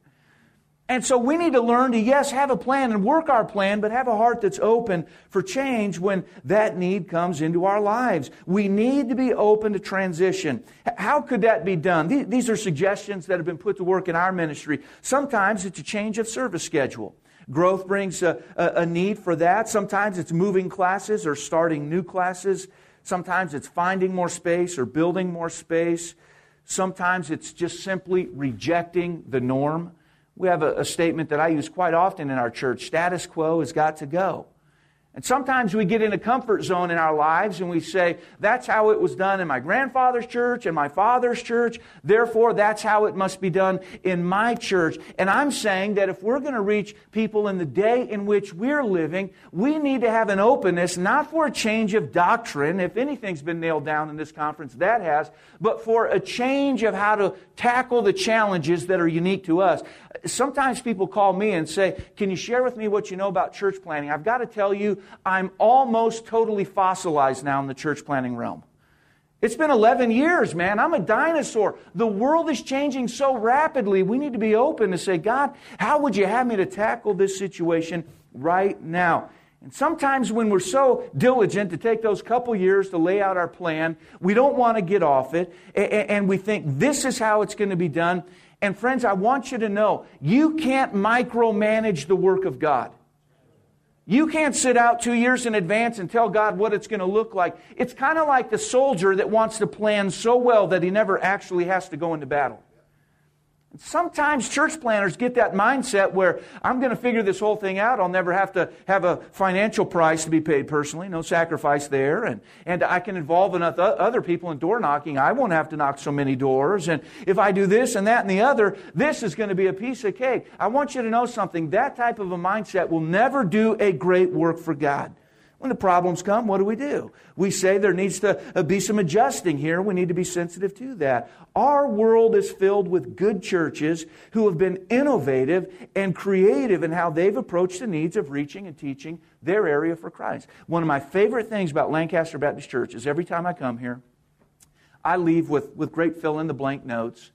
And 0.90 1.06
so 1.06 1.20
we 1.20 1.38
need 1.38 1.54
to 1.54 1.62
learn 1.62 1.92
to, 1.92 2.00
yes, 2.00 2.32
have 2.32 2.50
a 2.50 2.58
plan 2.58 2.92
and 2.92 3.06
work 3.06 3.30
our 3.30 3.46
plan, 3.46 3.80
but 3.80 3.92
have 3.92 4.08
a 4.08 4.18
heart 4.18 4.42
that's 4.42 4.58
open 4.58 5.06
for 5.30 5.44
change 5.44 6.00
when 6.00 6.26
that 6.46 6.78
need 6.78 7.08
comes 7.08 7.42
into 7.42 7.66
our 7.66 7.80
lives. 7.80 8.32
We 8.48 8.68
need 8.68 9.10
to 9.10 9.16
be 9.16 9.32
open 9.32 9.74
to 9.74 9.80
transition. 9.80 10.64
How 10.98 11.22
could 11.22 11.42
that 11.42 11.64
be 11.64 11.76
done? 11.76 12.08
These 12.28 12.50
are 12.50 12.58
suggestions 12.58 13.28
that 13.28 13.38
have 13.38 13.46
been 13.46 13.60
put 13.60 13.78
to 13.78 13.84
work 13.84 14.08
in 14.08 14.16
our 14.16 14.32
ministry. 14.32 14.82
Sometimes 15.04 15.64
it's 15.64 15.78
a 15.78 15.84
change 15.84 16.18
of 16.18 16.28
service 16.28 16.64
schedule. 16.64 17.16
Growth 17.52 17.88
brings 17.88 18.24
a, 18.24 18.42
a, 18.58 18.86
need 18.86 19.20
for 19.20 19.36
that. 19.36 19.70
Sometimes 19.70 20.18
it's 20.18 20.32
moving 20.32 20.70
classes 20.70 21.28
or 21.28 21.36
starting 21.36 21.88
new 21.88 22.02
classes. 22.02 22.68
Sometimes 23.04 23.54
it's 23.54 23.68
finding 23.68 24.14
more 24.14 24.30
space 24.30 24.80
or 24.80 24.86
building 24.86 25.32
more 25.32 25.50
space. 25.52 26.16
Sometimes 26.66 27.30
it's 27.30 27.54
just 27.54 27.84
simply 27.84 28.28
rejecting 28.28 29.24
the 29.28 29.40
norm. 29.40 29.94
We 30.40 30.48
have 30.48 30.64
a, 30.64 30.80
a 30.80 30.86
statement 30.86 31.30
that 31.30 31.40
I 31.42 31.50
use 31.50 31.68
quite 31.68 31.94
often 31.94 32.32
in 32.32 32.38
our 32.38 32.50
church 32.50 32.86
status 32.86 33.28
quo 33.28 33.60
has 33.60 33.74
got 33.74 33.98
to 33.98 34.08
go. 34.08 34.48
And 35.20 35.26
sometimes 35.26 35.76
we 35.76 35.84
get 35.84 36.02
in 36.02 36.14
a 36.14 36.18
comfort 36.18 36.64
zone 36.64 36.92
in 36.92 36.98
our 36.98 37.14
lives 37.14 37.60
and 37.60 37.70
we 37.70 37.82
say, 37.82 38.20
that's 38.40 38.66
how 38.66 38.92
it 38.92 39.02
was 39.02 39.18
done 39.18 39.42
in 39.42 39.50
my 39.50 39.60
grandfather's 39.60 40.26
church 40.26 40.66
and 40.66 40.74
my 40.74 40.88
father's 40.88 41.44
church. 41.44 41.78
Therefore, 42.06 42.54
that's 42.54 42.82
how 42.82 43.04
it 43.04 43.18
must 43.18 43.42
be 43.42 43.50
done 43.50 43.82
in 44.06 44.24
my 44.24 44.56
church. 44.56 44.98
And 45.18 45.30
I'm 45.30 45.52
saying 45.52 45.96
that 45.96 46.08
if 46.08 46.24
we're 46.24 46.40
going 46.40 46.54
to 46.54 46.62
reach 46.62 46.96
people 47.12 47.50
in 47.50 47.58
the 47.58 47.66
day 47.66 48.10
in 48.10 48.28
which 48.28 48.54
we're 48.54 48.82
living, 48.82 49.32
we 49.52 49.78
need 49.78 50.00
to 50.02 50.10
have 50.10 50.30
an 50.30 50.40
openness, 50.40 50.96
not 50.96 51.30
for 51.30 51.48
a 51.48 51.52
change 51.52 51.96
of 51.96 52.14
doctrine. 52.14 52.80
If 52.80 52.96
anything's 52.96 53.42
been 53.42 53.60
nailed 53.60 53.84
down 53.84 54.10
in 54.10 54.16
this 54.16 54.32
conference, 54.32 54.76
that 54.76 55.02
has, 55.02 55.30
but 55.60 55.84
for 55.84 56.06
a 56.06 56.22
change 56.22 56.84
of 56.84 56.94
how 56.94 57.16
to 57.16 57.36
tackle 57.58 58.04
the 58.04 58.14
challenges 58.14 58.88
that 58.88 59.02
are 59.02 59.08
unique 59.08 59.44
to 59.48 59.60
us. 59.60 59.82
Sometimes 60.26 60.82
people 60.82 61.08
call 61.08 61.34
me 61.34 61.52
and 61.52 61.68
say, 61.68 62.02
Can 62.16 62.30
you 62.30 62.38
share 62.38 62.64
with 62.64 62.78
me 62.78 62.88
what 62.88 63.12
you 63.12 63.18
know 63.18 63.28
about 63.28 63.54
church 63.54 63.76
planting? 63.84 64.12
I've 64.12 64.24
got 64.24 64.38
to 64.38 64.46
tell 64.46 64.74
you, 64.74 65.02
I'm 65.26 65.52
almost 65.58 66.26
totally 66.26 66.64
fossilized 66.64 67.44
now 67.44 67.60
in 67.62 67.68
the 67.68 67.74
church 67.74 68.06
planting 68.06 68.36
realm. 68.36 68.64
It's 69.42 69.56
been 69.56 69.72
11 69.72 70.12
years, 70.12 70.54
man. 70.54 70.80
I'm 70.80 70.94
a 70.94 71.00
dinosaur. 71.00 71.78
The 71.96 72.08
world 72.08 72.50
is 72.50 72.62
changing 72.62 73.08
so 73.08 73.38
rapidly. 73.38 74.04
We 74.04 74.18
need 74.18 74.34
to 74.34 74.40
be 74.40 74.56
open 74.56 74.92
to 74.92 74.98
say, 74.98 75.18
God, 75.18 75.56
how 75.80 76.00
would 76.00 76.18
you 76.18 76.26
have 76.26 76.46
me 76.46 76.58
to 76.58 76.66
tackle 76.66 77.14
this 77.14 77.38
situation 77.38 78.04
right 78.34 78.82
now? 78.82 79.30
And 79.62 79.74
sometimes 79.74 80.32
when 80.32 80.50
we're 80.50 80.60
so 80.60 81.10
diligent 81.18 81.70
to 81.72 81.78
take 81.78 82.02
those 82.02 82.22
couple 82.22 82.56
years 82.56 82.90
to 82.90 82.98
lay 82.98 83.22
out 83.22 83.38
our 83.38 83.48
plan, 83.48 83.98
we 84.20 84.34
don't 84.34 84.56
want 84.56 84.78
to 84.78 84.82
get 84.82 85.04
off 85.04 85.34
it, 85.34 85.54
and 85.74 86.28
we 86.28 86.38
think 86.38 86.66
this 86.78 87.06
is 87.06 87.18
how 87.20 87.42
it's 87.42 87.56
going 87.56 87.70
to 87.70 87.76
be 87.76 87.90
done. 87.90 88.24
And 88.62 88.78
friends, 88.78 89.06
I 89.06 89.14
want 89.14 89.52
you 89.54 89.58
to 89.60 89.70
know, 89.70 90.06
you 90.20 90.56
can't 90.56 90.94
micromanage 90.94 92.08
the 92.08 92.16
work 92.16 92.44
of 92.44 92.60
God. 92.60 92.92
You 94.10 94.26
can't 94.26 94.56
sit 94.56 94.76
out 94.76 95.04
two 95.04 95.14
years 95.14 95.46
in 95.46 95.54
advance 95.54 96.00
and 96.00 96.10
tell 96.10 96.30
God 96.30 96.58
what 96.58 96.74
it's 96.74 96.88
going 96.88 97.00
to 97.00 97.06
look 97.06 97.36
like. 97.36 97.56
It's 97.78 97.94
kind 97.94 98.18
of 98.18 98.28
like 98.28 98.50
the 98.50 98.58
soldier 98.58 99.16
that 99.16 99.30
wants 99.30 99.60
to 99.60 99.68
plan 99.68 100.10
so 100.10 100.36
well 100.36 100.66
that 100.70 100.82
he 100.82 100.90
never 100.90 101.24
actually 101.24 101.66
has 101.66 101.90
to 101.90 101.98
go 101.98 102.16
into 102.16 102.26
battle. 102.26 102.60
Sometimes 103.78 104.50
church 104.50 104.82
planters 104.82 105.16
get 105.16 105.36
that 105.36 105.54
mindset 105.54 106.12
where 106.12 106.40
I'm 106.64 106.80
going 106.80 106.90
to 106.90 106.96
figure 106.96 107.22
this 107.22 107.40
whole 107.40 107.56
thing 107.56 107.78
out. 107.78 108.00
I'll 108.00 108.10
never 108.10 108.34
have 108.34 108.52
to 108.54 108.72
have 108.88 109.06
a 109.06 109.18
financial 109.32 109.86
price 109.86 110.24
to 110.24 110.32
be 110.32 110.42
paid 110.42 110.68
personally, 110.68 111.08
no 111.08 111.22
sacrifice 111.22 111.88
there. 111.88 112.24
And, 112.24 112.42
and 112.66 112.82
I 112.82 113.00
can 113.00 113.16
involve 113.16 113.54
enough 113.54 113.78
other 113.78 114.24
people 114.24 114.50
in 114.50 114.58
door 114.58 114.80
knocking. 114.80 115.20
I 115.20 115.34
won't 115.34 115.54
have 115.54 115.70
to 115.70 115.78
knock 115.78 116.00
so 116.00 116.12
many 116.12 116.36
doors. 116.36 116.88
And 116.88 117.04
if 117.28 117.38
I 117.38 117.52
do 117.52 117.68
this 117.68 117.94
and 117.94 118.08
that 118.08 118.22
and 118.22 118.30
the 118.30 118.42
other, 118.42 118.76
this 118.96 119.22
is 119.22 119.36
going 119.36 119.50
to 119.50 119.56
be 119.56 119.68
a 119.68 119.74
piece 119.74 120.04
of 120.04 120.18
cake. 120.18 120.48
I 120.60 120.68
want 120.68 120.96
you 120.96 121.04
to 121.04 121.10
know 121.10 121.28
something. 121.28 121.70
That 121.70 121.96
type 121.96 122.18
of 122.18 122.32
a 122.32 122.38
mindset 122.38 122.90
will 122.90 123.02
never 123.02 123.44
do 123.44 123.76
a 123.80 123.92
great 123.92 124.32
work 124.32 124.58
for 124.58 124.74
God. 124.74 125.14
When 125.60 125.68
the 125.68 125.76
problems 125.76 126.24
come, 126.24 126.48
what 126.48 126.60
do 126.60 126.66
we 126.66 126.78
do? 126.78 127.12
We 127.36 127.52
say 127.52 127.78
there 127.78 127.94
needs 127.94 128.22
to 128.22 128.42
uh, 128.56 128.64
be 128.64 128.80
some 128.80 128.98
adjusting 128.98 129.58
here. 129.58 129.82
We 129.82 129.94
need 129.94 130.08
to 130.08 130.14
be 130.14 130.24
sensitive 130.24 130.74
to 130.76 130.96
that. 130.96 131.30
Our 131.54 131.86
world 131.86 132.34
is 132.34 132.50
filled 132.50 132.88
with 132.88 133.18
good 133.18 133.44
churches 133.44 134.06
who 134.32 134.48
have 134.48 134.58
been 134.58 134.86
innovative 134.90 135.90
and 135.96 136.16
creative 136.16 136.82
in 136.82 136.94
how 136.94 137.10
they've 137.10 137.36
approached 137.36 137.82
the 137.82 137.88
needs 137.88 138.16
of 138.16 138.32
reaching 138.32 138.68
and 138.68 138.78
teaching 138.78 139.20
their 139.44 139.68
area 139.68 139.98
for 139.98 140.10
Christ. 140.10 140.48
One 140.68 140.82
of 140.82 140.88
my 140.88 141.02
favorite 141.02 141.50
things 141.50 141.72
about 141.72 141.92
Lancaster 141.92 142.38
Baptist 142.38 142.70
Church 142.70 142.96
is 142.96 143.06
every 143.06 143.26
time 143.26 143.46
I 143.46 143.52
come 143.52 143.78
here, 143.78 144.02
I 145.04 145.18
leave 145.18 145.50
with, 145.50 145.76
with 145.76 145.92
great 145.92 146.22
fill 146.22 146.40
in 146.40 146.48
the 146.48 146.54
blank 146.54 146.86
notes. 146.86 147.32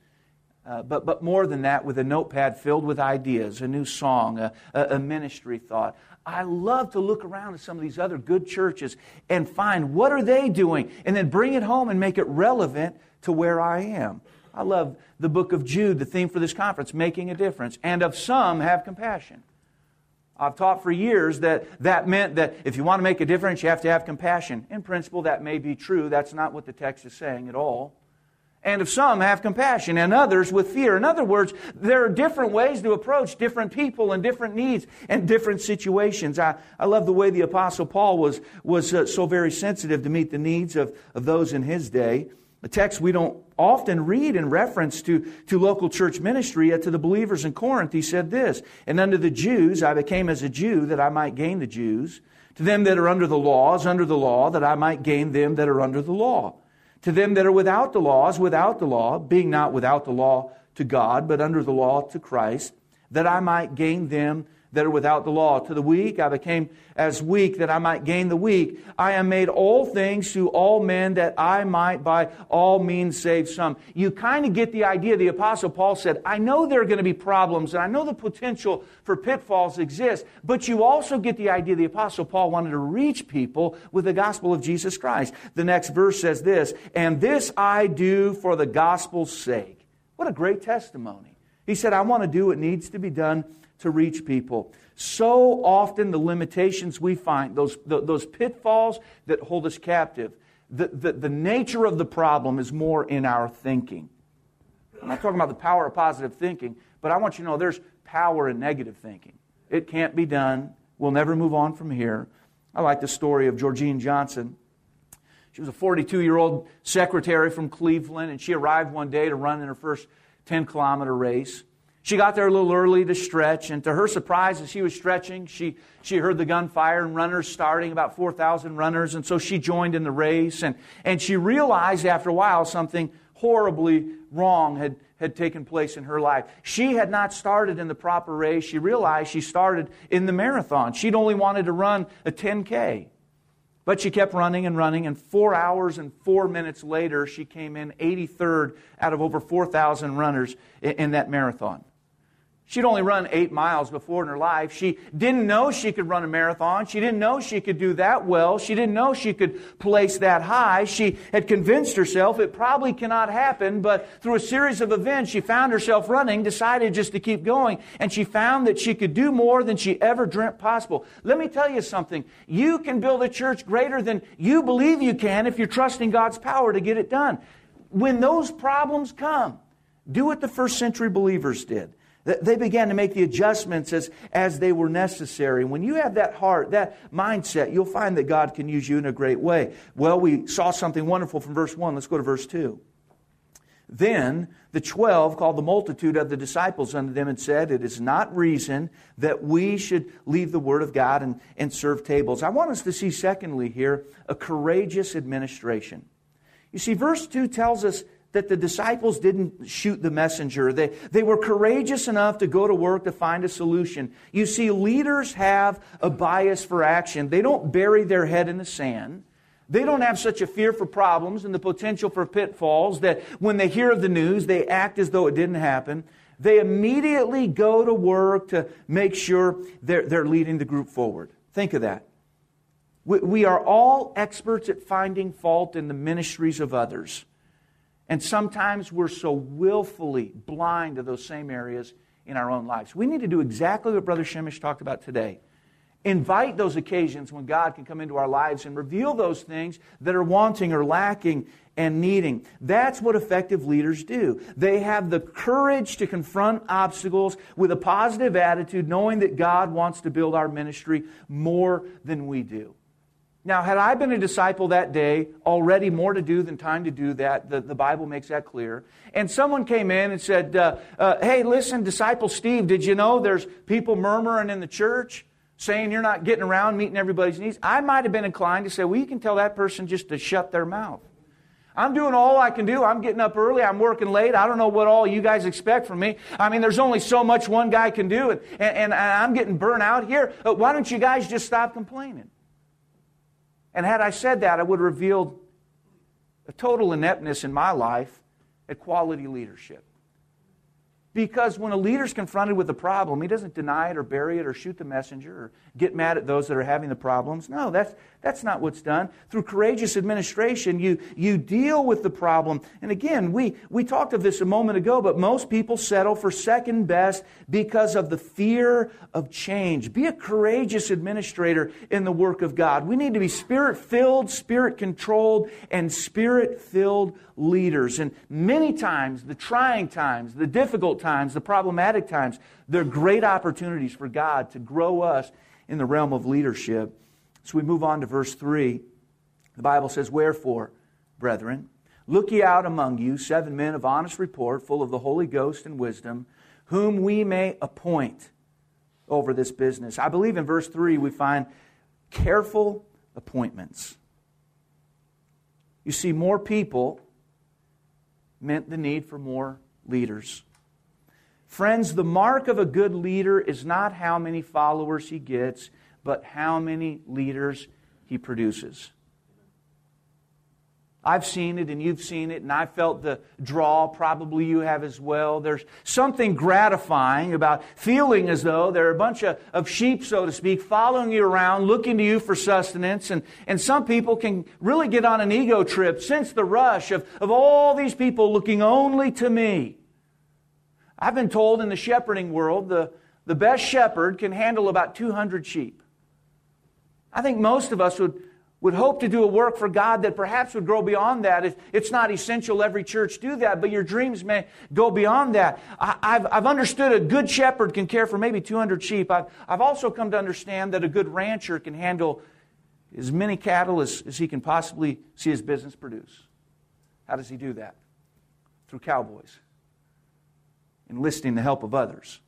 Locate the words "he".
47.92-48.00, 91.66-91.75, 303.22-303.28, 365.11-365.18, 368.07-368.19, 414.16-414.27, 417.29-417.37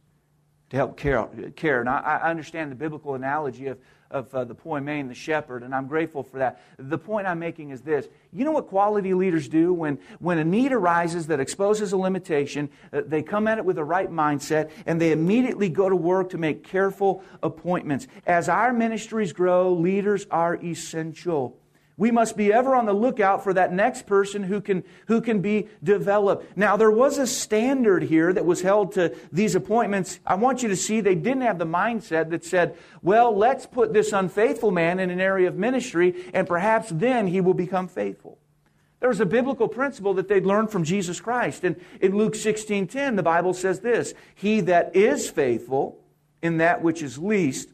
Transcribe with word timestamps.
to 0.69 0.77
help 0.77 0.99
care. 0.99 1.27
care. 1.57 1.81
And 1.81 1.89
I, 1.89 2.19
I 2.23 2.31
understand 2.31 2.71
the 2.71 2.77
biblical 2.77 3.15
analogy 3.15 3.69
of 3.69 3.79
of 4.11 4.35
uh, 4.35 4.45
the 4.45 4.55
poimen, 4.55 5.09
the 5.09 5.15
shepherd, 5.15 5.63
and 5.63 5.75
I'm 5.75 5.87
grateful 5.87 6.23
for 6.23 6.39
that. 6.39 6.61
The 6.79 6.99
point 6.99 7.27
I'm 7.27 7.39
making 7.39 7.71
is 7.71 7.83
this. 7.83 8.09
You 8.33 8.45
know 8.45 8.53
what 8.53 8.69
quality 8.69 9.15
leaders 9.15 9.49
do? 9.49 9.73
When, 9.73 9.99
when 10.19 10.39
a 10.39 10.45
need 10.45 10.73
arises 10.73 11.27
that 11.29 11.41
exposes 11.41 11.93
a 11.93 11.97
limitation, 11.97 12.69
uh, 12.93 13.03
they 13.07 13.23
come 13.23 13.49
at 13.49 13.59
it 13.59 13.65
with 13.65 13.77
the 13.77 13.85
right 13.85 14.11
mindset, 14.11 14.71
and 14.87 15.01
they 15.01 15.13
immediately 15.13 15.69
go 15.69 15.89
to 15.89 15.97
work 15.97 16.31
to 16.31 16.39
make 16.39 16.65
careful 16.65 17.25
appointments. 17.43 18.07
As 18.27 18.49
our 18.49 18.73
ministries 18.73 19.33
grow, 19.33 19.73
leaders 19.73 20.27
are 20.31 20.57
essential. 20.57 21.59
We 21.99 22.11
must 22.11 22.37
be 22.37 22.53
ever 22.53 22.75
on 22.75 22.85
the 22.85 22.93
lookout 22.93 23.43
for 23.43 23.55
that 23.55 23.73
next 23.73 24.07
person 24.07 24.43
who 24.43 24.61
can, 24.61 24.85
who 25.07 25.23
can 25.23 25.41
be 25.41 25.69
developed. 25.83 26.55
Now, 26.57 26.77
there 26.77 26.91
was 26.91 27.17
a 27.17 27.27
standard 27.27 28.03
here 28.03 28.35
that 28.35 28.45
was 28.45 28.61
held 28.61 28.93
to 28.93 29.17
these 29.33 29.55
appointments. 29.55 30.21
I 30.27 30.35
want 30.35 30.63
you 30.63 30.69
to 30.69 30.77
see 30.77 31.01
they 31.01 31.15
didn't 31.15 31.41
have 31.41 31.59
the 31.59 31.65
mindset 31.65 32.31
that 32.31 32.45
said, 32.45 32.77
well, 33.01 33.35
let's 33.35 33.65
put 33.65 33.95
this 33.95 34.13
unfaithful 34.13 34.73
man 34.73 34.99
in 34.99 35.09
an 35.09 35.21
area 35.21 35.49
of 35.49 35.57
ministry, 35.57 36.31
and 36.35 36.47
perhaps 36.47 36.91
then 36.91 37.29
he 37.29 37.41
will 37.41 37.55
become 37.55 37.89
faithful. 37.89 38.39
There 39.01 39.09
was 39.09 39.21
a 39.21 39.27
biblical 39.27 39.69
principle 39.69 40.15
that 40.15 40.29
they'd 40.29 40.45
learned 40.45 40.71
from 40.71 40.85
Jesus 40.85 41.21
Christ. 41.21 41.65
And 41.65 41.77
in 42.01 42.17
Luke 42.17 42.35
16 42.35 42.89
10, 42.89 43.17
the 43.17 43.23
Bible 43.23 43.55
says 43.55 43.81
this 43.81 44.15
He 44.35 44.61
that 44.63 44.97
is 44.97 45.31
faithful 45.31 45.99
in 46.43 46.59
that 46.59 46.83
which 46.83 47.03
is 47.03 47.17
least 47.17 47.71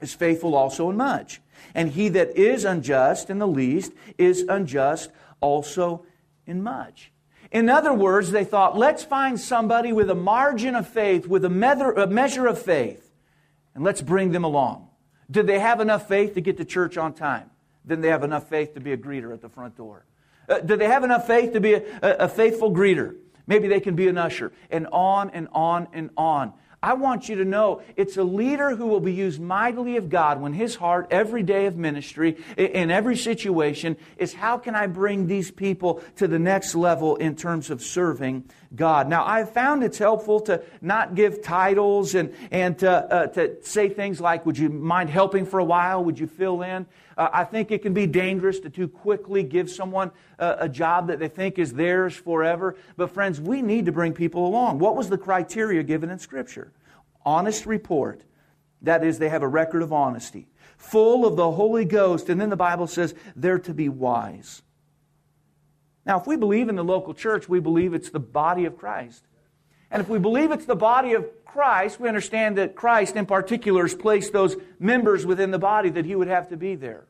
is 0.00 0.14
faithful 0.14 0.54
also 0.54 0.88
in 0.90 0.96
much. 0.96 1.41
And 1.74 1.90
he 1.90 2.08
that 2.10 2.36
is 2.36 2.64
unjust 2.64 3.30
in 3.30 3.38
the 3.38 3.46
least 3.46 3.92
is 4.18 4.44
unjust 4.48 5.10
also 5.40 6.04
in 6.46 6.62
much. 6.62 7.12
In 7.50 7.68
other 7.68 7.92
words, 7.92 8.30
they 8.30 8.44
thought, 8.44 8.78
let's 8.78 9.04
find 9.04 9.38
somebody 9.38 9.92
with 9.92 10.08
a 10.08 10.14
margin 10.14 10.74
of 10.74 10.88
faith, 10.88 11.26
with 11.26 11.44
a 11.44 11.50
measure 11.50 12.46
of 12.46 12.58
faith, 12.60 13.10
and 13.74 13.84
let's 13.84 14.00
bring 14.00 14.32
them 14.32 14.44
along. 14.44 14.88
Did 15.30 15.46
they 15.46 15.58
have 15.58 15.80
enough 15.80 16.08
faith 16.08 16.34
to 16.34 16.40
get 16.40 16.56
to 16.58 16.64
church 16.64 16.96
on 16.96 17.12
time? 17.12 17.50
Then 17.84 18.00
they 18.00 18.08
have 18.08 18.22
enough 18.22 18.48
faith 18.48 18.74
to 18.74 18.80
be 18.80 18.92
a 18.92 18.96
greeter 18.96 19.32
at 19.32 19.42
the 19.42 19.48
front 19.48 19.76
door. 19.76 20.04
Uh, 20.48 20.60
do 20.60 20.76
they 20.76 20.86
have 20.86 21.04
enough 21.04 21.26
faith 21.26 21.52
to 21.52 21.60
be 21.60 21.74
a, 21.74 21.82
a, 22.02 22.10
a 22.24 22.28
faithful 22.28 22.72
greeter? 22.72 23.16
Maybe 23.46 23.68
they 23.68 23.80
can 23.80 23.96
be 23.96 24.08
an 24.08 24.18
usher. 24.18 24.52
And 24.70 24.86
on 24.92 25.30
and 25.30 25.48
on 25.52 25.88
and 25.92 26.10
on. 26.16 26.52
I 26.84 26.94
want 26.94 27.28
you 27.28 27.36
to 27.36 27.44
know 27.44 27.80
it's 27.96 28.16
a 28.16 28.24
leader 28.24 28.74
who 28.74 28.88
will 28.88 29.00
be 29.00 29.12
used 29.12 29.40
mightily 29.40 29.96
of 29.98 30.08
God 30.08 30.40
when 30.40 30.52
his 30.52 30.74
heart, 30.74 31.06
every 31.12 31.44
day 31.44 31.66
of 31.66 31.76
ministry, 31.76 32.38
in 32.56 32.90
every 32.90 33.16
situation, 33.16 33.96
is 34.16 34.34
how 34.34 34.58
can 34.58 34.74
I 34.74 34.88
bring 34.88 35.28
these 35.28 35.52
people 35.52 36.02
to 36.16 36.26
the 36.26 36.40
next 36.40 36.74
level 36.74 37.14
in 37.14 37.36
terms 37.36 37.70
of 37.70 37.82
serving 37.82 38.50
God. 38.74 39.08
Now, 39.08 39.24
I've 39.24 39.52
found 39.52 39.84
it's 39.84 39.98
helpful 39.98 40.40
to 40.40 40.62
not 40.80 41.14
give 41.14 41.42
titles 41.42 42.14
and, 42.14 42.34
and 42.50 42.78
to, 42.78 42.90
uh, 42.90 43.26
to 43.28 43.62
say 43.62 43.88
things 43.88 44.20
like, 44.20 44.46
Would 44.46 44.56
you 44.58 44.70
mind 44.70 45.10
helping 45.10 45.44
for 45.44 45.60
a 45.60 45.64
while? 45.64 46.02
Would 46.04 46.18
you 46.18 46.26
fill 46.26 46.62
in? 46.62 46.86
Uh, 47.16 47.28
I 47.32 47.44
think 47.44 47.70
it 47.70 47.82
can 47.82 47.94
be 47.94 48.06
dangerous 48.06 48.60
to 48.60 48.70
too 48.70 48.88
quickly 48.88 49.42
give 49.42 49.70
someone 49.70 50.10
a, 50.38 50.56
a 50.60 50.68
job 50.68 51.08
that 51.08 51.18
they 51.18 51.28
think 51.28 51.58
is 51.58 51.72
theirs 51.72 52.14
forever. 52.14 52.76
But, 52.96 53.10
friends, 53.10 53.40
we 53.40 53.62
need 53.62 53.86
to 53.86 53.92
bring 53.92 54.12
people 54.12 54.46
along. 54.46 54.78
What 54.78 54.96
was 54.96 55.08
the 55.08 55.18
criteria 55.18 55.82
given 55.82 56.10
in 56.10 56.18
Scripture? 56.18 56.72
Honest 57.24 57.66
report. 57.66 58.22
That 58.82 59.04
is, 59.04 59.18
they 59.18 59.28
have 59.28 59.42
a 59.42 59.48
record 59.48 59.82
of 59.82 59.92
honesty, 59.92 60.48
full 60.76 61.24
of 61.24 61.36
the 61.36 61.50
Holy 61.52 61.84
Ghost. 61.84 62.28
And 62.28 62.40
then 62.40 62.50
the 62.50 62.56
Bible 62.56 62.86
says 62.86 63.14
they're 63.36 63.60
to 63.60 63.74
be 63.74 63.88
wise. 63.88 64.62
Now, 66.04 66.18
if 66.18 66.26
we 66.26 66.36
believe 66.36 66.68
in 66.68 66.74
the 66.74 66.82
local 66.82 67.14
church, 67.14 67.48
we 67.48 67.60
believe 67.60 67.94
it's 67.94 68.10
the 68.10 68.18
body 68.18 68.64
of 68.64 68.76
Christ. 68.76 69.24
And 69.92 70.00
if 70.00 70.08
we 70.08 70.18
believe 70.18 70.50
it's 70.50 70.64
the 70.64 70.74
body 70.74 71.12
of 71.12 71.26
Christ, 71.44 72.00
we 72.00 72.08
understand 72.08 72.56
that 72.56 72.74
Christ 72.74 73.14
in 73.14 73.26
particular 73.26 73.82
has 73.82 73.94
placed 73.94 74.32
those 74.32 74.56
members 74.80 75.26
within 75.26 75.50
the 75.50 75.58
body 75.58 75.90
that 75.90 76.06
he 76.06 76.16
would 76.16 76.28
have 76.28 76.48
to 76.48 76.56
be 76.56 76.74
there. 76.74 77.04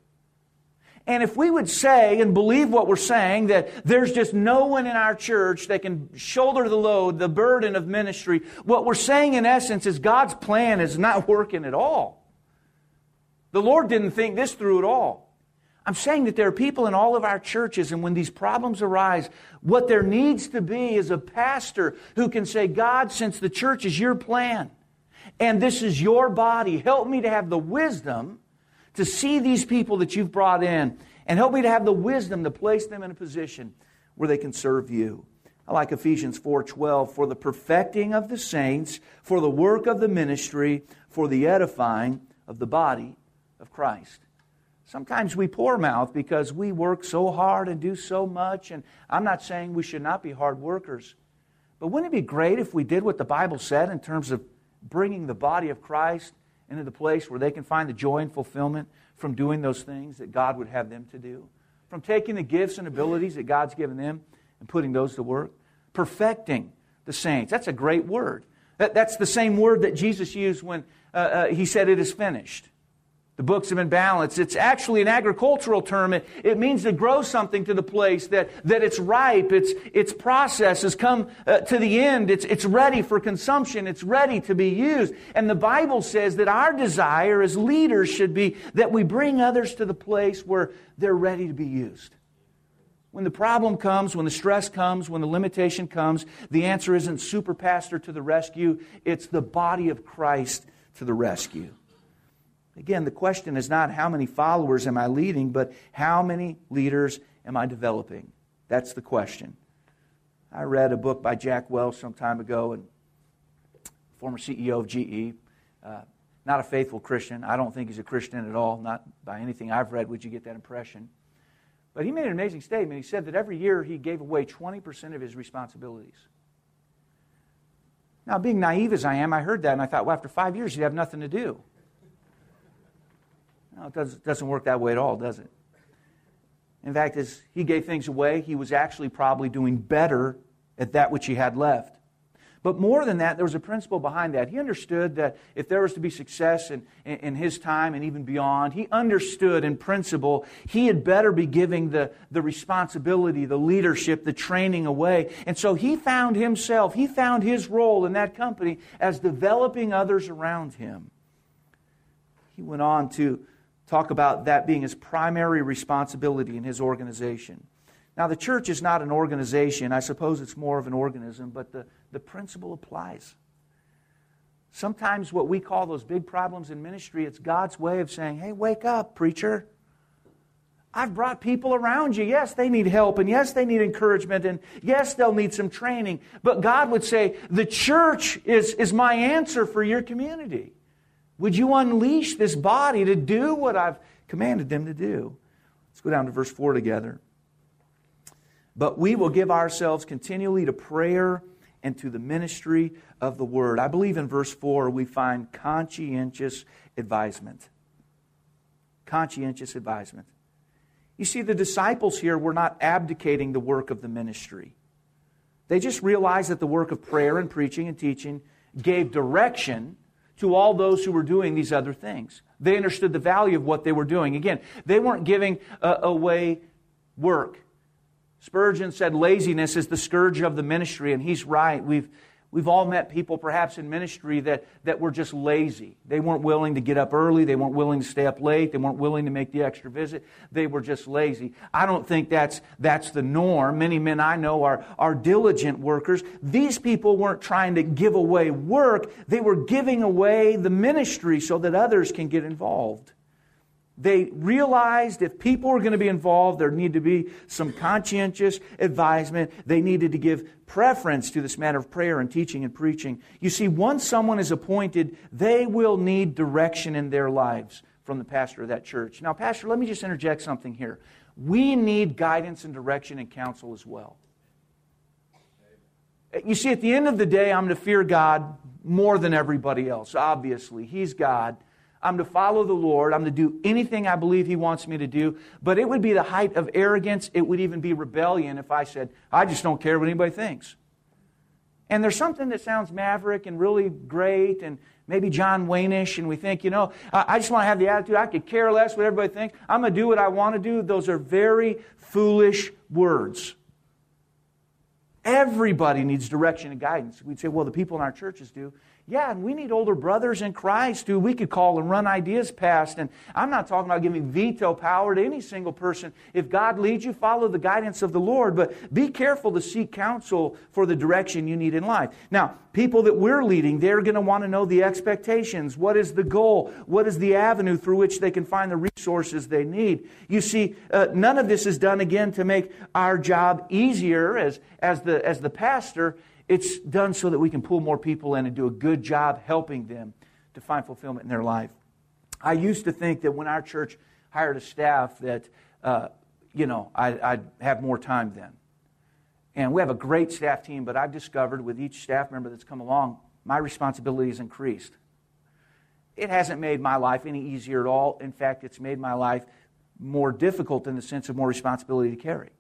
And 1.07 1.23
if 1.23 1.37
we 1.37 1.49
would 1.49 1.71
say 1.71 2.21
and 2.21 2.35
believe 2.35 2.68
what 2.68 2.88
we're 2.88 2.97
saying, 2.97 3.47
that 3.47 3.85
there's 3.85 4.12
just 4.12 4.35
no 4.35 4.66
one 4.66 4.87
in 4.87 4.97
our 4.97 5.14
church 5.14 5.68
that 5.68 5.83
can 5.83 6.11
shoulder 6.16 6.68
the 6.68 6.77
load, 6.77 7.21
the 7.21 7.29
burden 7.29 7.77
of 7.77 7.87
ministry, 7.87 8.42
what 8.64 8.85
we're 8.85 8.95
saying 8.95 9.35
in 9.35 9.47
essence 9.47 9.87
is 9.87 10.01
God's 10.01 10.35
plan 10.35 10.81
is 10.81 10.99
not 10.99 11.29
working 11.29 11.64
at 11.64 11.75
all. 11.75 12.29
The 13.53 13.62
Lord 13.62 13.88
didn't 13.88 14.12
think 14.12 14.35
this 14.35 14.55
through 14.55 14.79
at 14.79 14.85
all. 14.85 15.21
I'm 15.85 15.95
saying 15.95 16.25
that 16.25 16.37
there 16.37 16.47
are 16.49 16.53
people 16.53 16.87
in 16.87 16.95
all 16.95 17.16
of 17.16 17.25
our 17.25 17.38
churches, 17.38 17.90
and 17.90 18.03
when 18.03 18.14
these 18.14 18.31
problems 18.31 18.83
arise, 18.83 19.29
what 19.62 19.88
there 19.88 20.03
needs 20.03 20.49
to 20.49 20.61
be 20.61 20.95
is 20.95 21.11
a 21.11 21.18
pastor 21.18 21.97
who 22.14 22.29
can 22.29 22.47
say, 22.47 22.68
God, 22.68 23.11
since 23.11 23.40
the 23.40 23.51
church 23.51 23.85
is 23.85 23.99
your 23.99 24.14
plan, 24.14 24.71
and 25.40 25.61
this 25.61 25.83
is 25.83 26.01
your 26.01 26.29
body, 26.29 26.79
help 26.79 27.09
me 27.09 27.21
to 27.23 27.31
have 27.31 27.51
the 27.51 27.59
wisdom 27.59 28.38
to 28.95 29.05
see 29.05 29.38
these 29.38 29.64
people 29.64 29.97
that 29.99 30.14
you've 30.14 30.31
brought 30.31 30.62
in, 30.62 30.99
and 31.27 31.38
help 31.38 31.53
me 31.53 31.62
to 31.62 31.68
have 31.68 31.85
the 31.85 31.92
wisdom 31.92 32.45
to 32.45 32.51
place 32.51 32.87
them 32.87 33.03
in 33.03 33.11
a 33.11 33.14
position 33.14 33.75
where 34.14 34.29
they 34.29 34.38
can 34.38 34.53
serve 34.53 34.90
you. 34.90 35.27
I 35.66 35.73
like 35.73 35.92
Ephesians 35.92 36.38
4:12 36.38 37.12
for 37.12 37.27
the 37.27 37.37
perfecting 37.37 38.12
of 38.12 38.29
the 38.29 38.37
saints, 38.37 39.01
for 39.23 39.40
the 39.40 39.51
work 39.51 39.87
of 39.87 40.01
the 40.01 40.09
ministry, 40.09 40.83
for 41.09 41.29
the 41.29 41.47
edifying 41.47 42.21
of 42.47 42.59
the 42.59 42.66
body 42.66 43.16
of 43.61 43.73
Christ. 43.73 44.21
Sometimes 44.92 45.35
we 45.35 45.48
poor 45.48 45.78
mouth 45.78 46.12
because 46.12 46.52
we 46.52 46.70
work 46.70 47.02
so 47.02 47.31
hard 47.31 47.66
and 47.66 47.81
do 47.81 47.96
so 47.96 48.26
much, 48.26 48.70
and 48.70 48.83
I'm 49.09 49.24
not 49.24 49.42
saying 49.42 49.72
we 49.72 49.83
should 49.83 50.02
not 50.02 50.22
be 50.22 50.33
hard 50.33 50.61
workers. 50.61 51.14
But 51.81 51.87
wouldn't 51.87 52.12
it 52.12 52.14
be 52.14 52.20
great 52.20 52.59
if 52.59 52.74
we 52.74 52.85
did 52.85 53.02
what 53.02 53.16
the 53.16 53.24
Bible 53.24 53.59
said 53.59 53.88
in 53.88 54.00
terms 54.00 54.31
of 54.31 54.42
bringing 54.83 55.26
the 55.26 55.35
body 55.35 55.70
of 55.70 55.81
Christ 55.81 56.35
into 56.68 56.85
the 56.85 56.90
place 56.90 57.31
where 57.31 57.38
they 57.38 57.50
can 57.50 57.64
find 57.64 57.88
the 57.88 57.94
joy 57.94 58.18
and 58.18 58.31
fulfillment 58.31 58.87
from 59.16 59.35
doing 59.35 59.62
those 59.62 59.83
things 59.83 60.18
that 60.18 60.31
God 60.31 60.59
would 60.59 60.68
have 60.68 60.90
them 60.90 61.07
to 61.12 61.18
do? 61.18 61.48
From 61.88 62.02
taking 62.02 62.35
the 62.35 62.42
gifts 62.42 62.76
and 62.76 62.87
abilities 62.87 63.37
that 63.37 63.44
God's 63.44 63.74
given 63.74 63.96
them 63.96 64.20
and 64.61 64.68
putting 64.68 64.92
those 64.92 65.14
to 65.14 65.22
work? 65.22 65.52
Perfecting 65.94 66.70
the 67.07 67.14
saints. 67.14 67.50
That's 67.50 67.66
a 67.66 67.72
great 67.72 68.05
word. 68.05 68.44
That, 68.76 68.92
that's 68.92 69.16
the 69.16 69.24
same 69.24 69.57
word 69.57 69.81
that 69.81 69.94
Jesus 69.94 70.35
used 70.35 70.62
when 70.62 70.85
uh, 71.14 71.16
uh, 71.16 71.46
he 71.46 71.64
said, 71.64 71.88
It 71.88 71.98
is 71.98 72.12
finished. 72.12 72.68
The 73.37 73.42
books 73.42 73.71
have 73.71 73.77
been 73.77 73.88
balanced. 73.88 74.38
It's 74.38 74.57
actually 74.57 75.01
an 75.01 75.09
agricultural 75.09 75.81
term. 75.81 76.12
It, 76.12 76.29
it, 76.45 76.59
means 76.59 76.83
to 76.83 76.92
grow 76.92 77.23
something 77.23 77.64
to 77.64 77.73
the 77.73 77.83
place 77.83 78.27
that, 78.27 78.51
that 78.66 78.83
it's 78.83 78.99
ripe, 78.99 79.53
its, 79.53 79.73
its 79.95 80.12
process 80.12 80.83
has 80.83 80.95
come 80.95 81.29
uh, 81.47 81.61
to 81.61 81.79
the 81.79 82.01
end, 82.01 82.31
it's, 82.31 82.45
it's 82.45 82.66
ready 82.66 83.01
for 83.01 83.18
consumption, 83.21 83.87
it's 83.87 84.03
ready 84.03 84.40
to 84.42 84.55
be 84.55 84.68
used. 84.68 85.14
And 85.35 85.49
the 85.49 85.55
Bible 85.55 86.03
says 86.03 86.37
that 86.37 86.47
our 86.49 86.75
desire 86.75 87.40
as 87.40 87.57
leaders 87.57 88.11
should 88.11 88.35
be 88.35 88.57
that 88.75 88.92
we 88.92 89.03
bring 89.03 89.40
others 89.40 89.75
to 89.77 89.87
the 89.87 89.95
place 89.95 90.47
where 90.47 90.73
they're 90.99 91.14
ready 91.14 91.49
to 91.49 91.55
be 91.55 91.66
used. 91.66 92.14
When 93.12 93.25
the 93.25 93.31
problem 93.31 93.79
comes, 93.79 94.14
when 94.14 94.27
the 94.27 94.31
stress 94.31 94.68
comes, 94.68 95.09
when 95.09 95.21
the 95.23 95.27
limitation 95.27 95.88
comes, 95.88 96.27
the 96.51 96.66
answer 96.66 96.95
isn't 96.95 97.18
super 97.18 97.55
pastor 97.55 97.99
to 97.99 98.12
the 98.12 98.23
rescue, 98.23 98.81
it's 99.07 99.27
the 99.27 99.42
body 99.42 99.88
of 99.88 100.05
Christ 100.05 100.66
to 100.97 101.07
the 101.07 101.14
rescue. 101.14 101.75
Again, 102.76 103.04
the 103.04 103.11
question 103.11 103.56
is 103.56 103.68
not 103.68 103.90
how 103.90 104.08
many 104.08 104.26
followers 104.26 104.87
am 104.87 104.96
I 104.96 105.06
leading, 105.06 105.50
but 105.50 105.72
how 105.92 106.22
many 106.22 106.56
leaders 106.70 107.20
am 107.44 107.56
I 107.56 107.66
developing? 107.66 108.32
That's 108.68 108.94
the 108.94 109.02
question. 109.02 109.56
I 110.50 110.62
read 110.62 110.92
a 110.92 110.96
book 110.96 111.22
by 111.22 111.35
Jack 111.35 111.68
Welch 111.70 111.96
some 111.96 112.14
time 112.14 112.40
ago, 112.40 112.72
and 112.72 112.85
former 114.18 114.38
CEO 114.38 114.80
of 114.80 114.87
GE. 114.87 115.37
Uh, 115.85 116.02
not 116.44 116.61
a 116.61 116.62
faithful 116.62 117.00
Christian. 117.00 117.44
I 117.44 117.56
don't 117.56 117.74
think 117.74 117.88
he's 117.88 117.98
a 117.98 118.02
Christian 118.02 118.48
at 118.48 118.54
all. 118.54 118.78
Not 118.78 119.02
by 119.24 119.40
anything 119.40 119.70
I've 119.70 119.92
read 119.92 120.08
would 120.08 120.24
you 120.24 120.30
get 120.30 120.44
that 120.44 120.54
impression. 120.54 121.08
But 121.94 122.04
he 122.04 122.11
made 122.11 122.26
an 122.26 122.32
amazing 122.32 122.62
statement. 122.62 123.02
He 123.02 123.08
said 123.08 123.26
that 123.26 123.35
every 123.35 123.58
year 123.58 123.82
he 123.82 123.98
gave 123.98 124.20
away 124.20 124.46
20% 124.46 125.14
of 125.14 125.20
his 125.20 125.37
responsibilities. 125.37 126.14
Now, 128.26 128.38
being 128.38 128.61
naive 128.61 128.92
as 128.92 129.04
I 129.04 129.16
am, 129.16 129.32
I 129.32 129.42
heard 129.42 129.62
that 129.62 129.72
and 129.72 129.82
I 129.82 129.87
thought, 129.87 130.06
well, 130.06 130.14
after 130.14 130.28
five 130.28 130.56
years, 130.56 130.76
you'd 130.76 130.85
have 130.85 130.94
nothing 130.94 131.20
to 131.20 131.28
do. 131.28 131.61
No, 133.76 133.87
it 133.87 133.92
doesn't, 133.92 134.24
doesn't 134.24 134.46
work 134.46 134.64
that 134.64 134.80
way 134.80 134.92
at 134.92 134.98
all, 134.98 135.16
does 135.16 135.38
it? 135.38 135.50
In 136.85 136.94
fact, 136.94 137.16
as 137.16 137.42
he 137.54 137.64
gave 137.64 137.87
things 137.87 138.08
away, 138.08 138.40
he 138.40 138.54
was 138.54 138.72
actually 138.72 139.08
probably 139.08 139.48
doing 139.48 139.76
better 139.76 140.37
at 140.78 140.92
that 140.92 141.11
which 141.11 141.26
he 141.26 141.35
had 141.35 141.56
left. 141.56 141.96
But 142.62 142.78
more 142.78 143.04
than 143.04 143.18
that, 143.18 143.37
there 143.37 143.44
was 143.44 143.56
a 143.56 143.61
principle 143.61 143.98
behind 143.98 144.35
that. 144.35 144.48
He 144.48 144.58
understood 144.58 145.16
that 145.16 145.37
if 145.56 145.68
there 145.68 145.82
was 145.82 145.94
to 145.94 146.00
be 146.00 146.11
success 146.11 146.70
in, 146.70 146.87
in, 147.04 147.35
his 147.35 147.58
time 147.58 147.94
and 147.94 148.04
even 148.04 148.22
beyond, 148.22 148.72
he 148.72 148.87
understood 148.92 149.64
in 149.64 149.76
principle 149.76 150.46
he 150.68 150.87
had 150.87 151.02
better 151.02 151.32
be 151.32 151.46
giving 151.46 151.90
the, 151.90 152.12
the 152.30 152.40
responsibility, 152.40 153.46
the 153.46 153.58
leadership, 153.58 154.24
the 154.24 154.32
training 154.32 154.87
away. 154.87 155.32
And 155.44 155.58
so 155.58 155.74
he 155.74 155.96
found 155.96 156.37
himself, 156.37 156.94
he 156.94 157.08
found 157.08 157.42
his 157.42 157.68
role 157.68 158.06
in 158.06 158.12
that 158.12 158.37
company 158.37 158.78
as 159.00 159.18
developing 159.18 159.92
others 159.92 160.28
around 160.28 160.74
him. 160.74 161.11
He 162.54 162.62
went 162.62 162.82
on 162.82 163.08
to 163.11 163.44
talk 163.92 164.11
about 164.11 164.46
that 164.46 164.66
being 164.66 164.81
his 164.81 164.94
primary 164.94 165.61
responsibility 165.61 166.57
in 166.57 166.64
his 166.64 166.81
organization. 166.81 167.66
Now, 168.16 168.26
the 168.26 168.37
church 168.37 168.70
is 168.70 168.81
not 168.81 169.02
an 169.02 169.12
organization. 169.12 169.92
I 169.92 170.00
suppose 170.00 170.40
it's 170.40 170.57
more 170.57 170.78
of 170.78 170.87
an 170.87 170.94
organism, 170.94 171.50
but 171.50 171.72
the, 171.72 171.85
the 172.11 172.18
principle 172.18 172.72
applies. 172.72 173.35
Sometimes 174.70 175.31
what 175.31 175.46
we 175.46 175.61
call 175.61 175.85
those 175.85 176.05
big 176.05 176.26
problems 176.26 176.70
in 176.70 176.83
ministry, 176.83 177.26
it's 177.26 177.38
God's 177.38 177.78
way 177.78 178.00
of 178.00 178.11
saying, 178.11 178.38
hey, 178.38 178.52
wake 178.52 178.87
up, 178.87 179.14
preacher. 179.14 179.68
I've 180.94 181.12
brought 181.12 181.42
people 181.42 181.74
around 181.74 182.16
you. 182.16 182.24
Yes, 182.24 182.55
they 182.55 182.70
need 182.70 182.87
help, 182.87 183.18
and 183.18 183.28
yes, 183.28 183.52
they 183.52 183.66
need 183.66 183.83
encouragement, 183.83 184.46
and 184.46 184.59
yes, 184.83 185.12
they'll 185.12 185.35
need 185.35 185.52
some 185.52 185.68
training. 185.68 186.20
But 186.42 186.62
God 186.62 186.90
would 186.90 187.05
say, 187.05 187.37
the 187.50 187.66
church 187.66 188.40
is, 188.46 188.72
is 188.72 188.94
my 188.94 189.12
answer 189.12 189.66
for 189.66 189.83
your 189.83 190.00
community. 190.00 190.72
Would 191.42 191.57
you 191.57 191.74
unleash 191.74 192.37
this 192.37 192.55
body 192.55 193.05
to 193.05 193.16
do 193.16 193.57
what 193.57 193.76
I've 193.76 193.98
commanded 194.28 194.68
them 194.68 194.87
to 194.87 194.94
do? 194.94 195.37
Let's 195.90 196.00
go 196.00 196.09
down 196.09 196.26
to 196.26 196.31
verse 196.31 196.52
4 196.52 196.72
together. 196.72 197.20
But 198.76 198.96
we 198.96 199.16
will 199.16 199.28
give 199.28 199.50
ourselves 199.50 200.05
continually 200.05 200.66
to 200.66 200.72
prayer 200.72 201.42
and 201.83 201.98
to 201.98 202.11
the 202.11 202.20
ministry 202.20 202.92
of 203.20 203.38
the 203.38 203.44
word. 203.44 203.81
I 203.81 203.88
believe 203.88 204.18
in 204.18 204.28
verse 204.28 204.55
4 204.55 204.88
we 204.90 205.05
find 205.05 205.50
conscientious 205.50 206.64
advisement. 206.96 207.68
Conscientious 209.05 209.74
advisement. 209.74 210.28
You 211.16 211.24
see, 211.24 211.42
the 211.42 211.57
disciples 211.57 212.20
here 212.20 212.38
were 212.38 212.55
not 212.55 212.76
abdicating 212.81 213.52
the 213.52 213.59
work 213.59 213.90
of 213.90 214.00
the 214.00 214.07
ministry. 214.07 214.76
They 215.66 215.81
just 215.81 216.05
realized 216.05 216.50
that 216.50 216.61
the 216.61 216.68
work 216.68 216.92
of 216.92 217.02
prayer 217.02 217.37
and 217.37 217.50
preaching 217.50 217.88
and 217.88 217.98
teaching 217.98 218.42
gave 218.81 219.11
direction 219.11 219.96
to 220.38 220.55
all 220.55 220.75
those 220.75 221.05
who 221.05 221.12
were 221.12 221.23
doing 221.23 221.55
these 221.55 221.73
other 221.73 221.92
things. 221.92 222.42
They 222.59 222.77
understood 222.77 223.12
the 223.12 223.18
value 223.18 223.57
of 223.57 223.64
what 223.64 223.85
they 223.85 223.92
were 223.92 224.05
doing. 224.05 224.37
Again, 224.37 224.61
they 224.87 224.99
weren't 224.99 225.25
giving 225.25 225.59
uh, 225.81 225.99
away 226.03 226.61
work. 227.16 227.59
Spurgeon 228.40 228.90
said 228.90 229.14
laziness 229.14 229.77
is 229.77 229.87
the 229.87 229.97
scourge 229.97 230.40
of 230.40 230.57
the 230.57 230.62
ministry, 230.62 231.12
and 231.12 231.23
he's 231.23 231.45
right. 231.45 231.83
We've, 231.83 232.09
we've 232.52 232.68
all 232.68 232.84
met 232.84 233.08
people, 233.08 233.36
perhaps 233.38 233.78
in 233.78 233.90
ministry, 233.90 234.40
that, 234.40 234.64
that 234.84 235.00
were 235.00 235.10
just 235.10 235.34
lazy. 235.34 235.96
They 236.06 236.20
weren't 236.20 236.42
willing 236.42 236.76
to 236.76 236.80
get 236.80 236.98
up 236.98 237.12
early. 237.12 237.44
They 237.44 237.56
weren't 237.56 237.74
willing 237.74 238.00
to 238.00 238.06
stay 238.06 238.26
up 238.26 238.40
late. 238.40 238.70
They 238.70 238.78
weren't 238.78 238.98
willing 238.98 239.24
to 239.24 239.30
make 239.30 239.50
the 239.50 239.62
extra 239.62 239.90
visit. 239.90 240.24
They 240.52 240.66
were 240.68 240.82
just 240.82 241.08
lazy. 241.08 241.54
I 241.74 241.86
don't 241.86 242.06
think 242.06 242.28
that's, 242.28 242.60
that's 242.78 243.10
the 243.10 243.22
norm. 243.22 243.78
Many 243.78 243.98
men 243.98 244.20
I 244.20 244.36
know 244.36 244.62
are, 244.62 244.84
are 244.98 245.14
diligent 245.14 245.80
workers. 245.80 246.22
These 246.42 246.78
people 246.78 247.16
weren't 247.16 247.40
trying 247.40 247.74
to 247.74 247.82
give 247.82 248.14
away 248.14 248.50
work, 248.50 249.12
they 249.26 249.40
were 249.40 249.56
giving 249.56 250.02
away 250.02 250.56
the 250.56 250.70
ministry 250.70 251.40
so 251.40 251.58
that 251.58 251.74
others 251.74 252.12
can 252.12 252.28
get 252.28 252.44
involved. 252.44 253.12
They 253.98 254.24
realized 254.33 255.20
if 255.20 255.38
people 255.38 255.70
were 255.70 255.81
going 255.81 255.92
to 255.92 255.98
be 255.98 256.09
involved, 256.09 256.59
there 256.59 256.70
needed 256.70 256.94
to 256.94 257.00
be 257.00 257.31
some 257.46 257.72
conscientious 257.72 258.59
advisement. 258.78 259.52
They 259.66 259.81
needed 259.81 260.12
to 260.12 260.18
give 260.18 260.48
preference 260.66 261.31
to 261.33 261.42
this 261.42 261.59
matter 261.59 261.78
of 261.78 261.90
prayer 261.90 262.18
and 262.18 262.31
teaching 262.31 262.64
and 262.64 262.74
preaching. 262.74 263.20
You 263.40 263.50
see, 263.50 263.68
once 263.68 264.05
someone 264.05 264.38
is 264.38 264.50
appointed, 264.50 265.16
they 265.31 265.66
will 265.66 265.98
need 265.98 266.35
direction 266.35 266.96
in 266.96 267.11
their 267.11 267.28
lives 267.28 267.83
from 268.05 268.18
the 268.18 268.24
pastor 268.24 268.62
of 268.62 268.68
that 268.68 268.85
church. 268.85 269.20
Now, 269.20 269.35
Pastor, 269.35 269.68
let 269.68 269.78
me 269.78 269.87
just 269.87 270.02
interject 270.02 270.42
something 270.42 270.74
here. 270.74 270.98
We 271.37 271.76
need 271.76 272.16
guidance 272.16 272.64
and 272.64 272.74
direction 272.74 273.18
and 273.18 273.31
counsel 273.31 273.74
as 273.74 273.87
well. 273.87 274.16
You 276.44 276.55
see, 276.55 276.70
at 276.70 276.81
the 276.81 276.94
end 276.94 277.09
of 277.09 277.18
the 277.18 277.26
day, 277.26 277.52
I'm 277.52 277.66
going 277.66 277.76
to 277.76 277.81
fear 277.81 278.02
God 278.05 278.57
more 278.83 279.18
than 279.18 279.35
everybody 279.35 279.88
else, 279.88 280.14
obviously. 280.14 280.87
He's 280.87 281.12
God. 281.12 281.59
I'm 282.02 282.18
to 282.18 282.24
follow 282.24 282.64
the 282.64 282.72
Lord. 282.72 283.12
I'm 283.12 283.24
to 283.24 283.30
do 283.30 283.60
anything 283.62 284.06
I 284.06 284.16
believe 284.16 284.46
He 284.46 284.56
wants 284.56 284.88
me 284.88 284.98
to 284.98 285.06
do. 285.06 285.38
But 285.62 285.78
it 285.78 285.88
would 285.88 286.02
be 286.02 286.12
the 286.12 286.22
height 286.22 286.56
of 286.56 286.68
arrogance. 286.74 287.30
It 287.32 287.42
would 287.42 287.60
even 287.60 287.80
be 287.80 287.92
rebellion 287.92 288.58
if 288.58 288.70
I 288.70 288.84
said, 288.84 289.10
I 289.30 289.44
just 289.44 289.62
don't 289.62 289.80
care 289.80 289.98
what 289.98 290.08
anybody 290.08 290.32
thinks. 290.32 290.76
And 291.88 292.02
there's 292.02 292.16
something 292.16 292.48
that 292.48 292.62
sounds 292.62 292.90
maverick 292.90 293.46
and 293.46 293.60
really 293.60 293.88
great 293.90 294.62
and 294.62 294.78
maybe 295.06 295.28
John 295.28 295.66
Wayne-ish, 295.66 296.18
and 296.18 296.28
we 296.28 296.36
think, 296.36 296.64
you 296.64 296.70
know, 296.70 296.92
I 297.12 297.38
just 297.38 297.50
want 297.50 297.62
to 297.62 297.66
have 297.66 297.78
the 297.78 297.88
attitude, 297.88 298.14
I 298.16 298.26
could 298.26 298.46
care 298.46 298.72
less 298.72 298.96
what 298.96 299.04
everybody 299.04 299.28
thinks. 299.34 299.58
I'm 299.68 299.82
going 299.82 299.92
to 299.92 300.00
do 300.00 300.06
what 300.06 300.16
I 300.16 300.28
want 300.28 300.54
to 300.54 300.58
do. 300.58 300.80
Those 300.80 301.08
are 301.08 301.18
very 301.18 301.80
foolish 301.98 302.70
words. 302.88 303.54
Everybody 305.24 306.02
needs 306.04 306.28
direction 306.28 306.70
and 306.70 306.80
guidance. 306.80 307.22
We'd 307.22 307.38
say, 307.38 307.48
well, 307.48 307.64
the 307.64 307.72
people 307.72 307.96
in 307.96 308.02
our 308.02 308.12
churches 308.12 308.50
do. 308.50 308.72
Yeah, 309.08 309.32
and 309.32 309.42
we 309.42 309.52
need 309.52 309.72
older 309.72 309.96
brothers 309.96 310.42
in 310.42 310.52
Christ 310.52 311.08
who 311.08 311.18
we 311.18 311.34
could 311.34 311.50
call 311.50 311.80
and 311.80 311.90
run 311.90 312.06
ideas 312.06 312.52
past. 312.52 312.98
And 312.98 313.10
I'm 313.34 313.50
not 313.50 313.66
talking 313.66 313.90
about 313.90 314.02
giving 314.02 314.30
veto 314.30 314.74
power 314.74 315.16
to 315.16 315.24
any 315.24 315.40
single 315.40 315.72
person. 315.72 316.12
If 316.32 316.48
God 316.48 316.78
leads 316.78 317.04
you, 317.04 317.12
follow 317.12 317.48
the 317.48 317.58
guidance 317.58 318.02
of 318.02 318.12
the 318.12 318.20
Lord, 318.20 318.54
but 318.54 318.94
be 318.94 319.08
careful 319.08 319.50
to 319.52 319.60
seek 319.60 319.90
counsel 319.90 320.56
for 320.70 320.86
the 320.86 320.94
direction 320.94 321.48
you 321.48 321.56
need 321.56 321.74
in 321.74 321.84
life. 321.84 322.10
Now, 322.30 322.54
people 322.72 323.02
that 323.02 323.16
we're 323.16 323.42
leading, 323.42 323.80
they're 323.80 324.02
going 324.02 324.14
to 324.14 324.20
want 324.20 324.44
to 324.44 324.48
know 324.48 324.64
the 324.64 324.84
expectations. 324.84 325.76
What 325.76 325.96
is 325.96 326.14
the 326.14 326.24
goal? 326.24 326.72
What 326.86 327.08
is 327.08 327.18
the 327.18 327.34
avenue 327.34 327.76
through 327.76 327.96
which 327.96 328.20
they 328.20 328.30
can 328.30 328.44
find 328.44 328.70
the 328.70 328.76
resources 328.76 329.48
they 329.48 329.64
need? 329.64 330.08
You 330.28 330.40
see, 330.40 330.76
uh, 330.92 331.08
none 331.12 331.38
of 331.38 331.48
this 331.48 331.66
is 331.66 331.76
done 331.76 332.00
again 332.00 332.30
to 332.32 332.44
make 332.44 332.70
our 332.94 333.18
job 333.18 333.66
easier 333.68 334.38
as, 334.38 334.60
as, 334.78 335.02
the, 335.02 335.26
as 335.26 335.40
the 335.40 335.50
pastor. 335.50 336.16
It's 336.52 336.78
done 336.80 337.14
so 337.14 337.30
that 337.30 337.38
we 337.38 337.48
can 337.48 337.62
pull 337.62 337.80
more 337.80 337.96
people 337.96 338.34
in 338.34 338.44
and 338.44 338.54
do 338.54 338.66
a 338.66 338.70
good 338.70 339.02
job 339.02 339.40
helping 339.42 339.86
them 339.86 340.12
to 340.52 340.60
find 340.60 340.84
fulfillment 340.84 341.24
in 341.24 341.30
their 341.30 341.42
life. 341.42 341.70
I 342.42 342.52
used 342.52 342.84
to 342.84 342.92
think 342.92 343.22
that 343.22 343.32
when 343.32 343.46
our 343.46 343.62
church 343.62 343.96
hired 344.28 344.58
a 344.58 344.60
staff 344.60 345.18
that, 345.20 345.48
uh, 345.82 346.08
you 346.52 346.66
know, 346.66 346.90
I, 346.94 347.36
would 347.36 347.50
have 347.62 347.82
more 347.82 347.96
time 347.96 348.34
then. 348.36 348.52
And 349.54 349.72
we 349.72 349.80
have 349.80 349.88
a 349.88 349.94
great 349.94 350.30
staff 350.30 350.62
team, 350.62 350.84
but 350.84 350.94
I've 350.94 351.10
discovered 351.10 351.64
with 351.64 351.80
each 351.80 352.02
staff 352.02 352.30
member 352.30 352.50
that's 352.50 352.64
come 352.64 352.80
along, 352.80 353.16
my 353.46 353.56
responsibility 353.56 354.28
has 354.28 354.38
increased. 354.38 354.92
It 356.18 356.28
hasn't 356.28 356.60
made 356.60 356.82
my 356.82 356.96
life 356.96 357.24
any 357.24 357.42
easier 357.42 357.80
at 357.80 357.86
all. 357.86 358.18
In 358.20 358.30
fact, 358.30 358.62
it's 358.62 358.78
made 358.78 358.98
my 358.98 359.14
life 359.14 359.46
more 359.98 360.32
difficult 360.32 360.86
in 360.86 360.96
the 360.96 361.02
sense 361.02 361.30
of 361.30 361.36
more 361.36 361.48
responsibility 361.48 362.10
to 362.10 362.16
carry. 362.22 362.50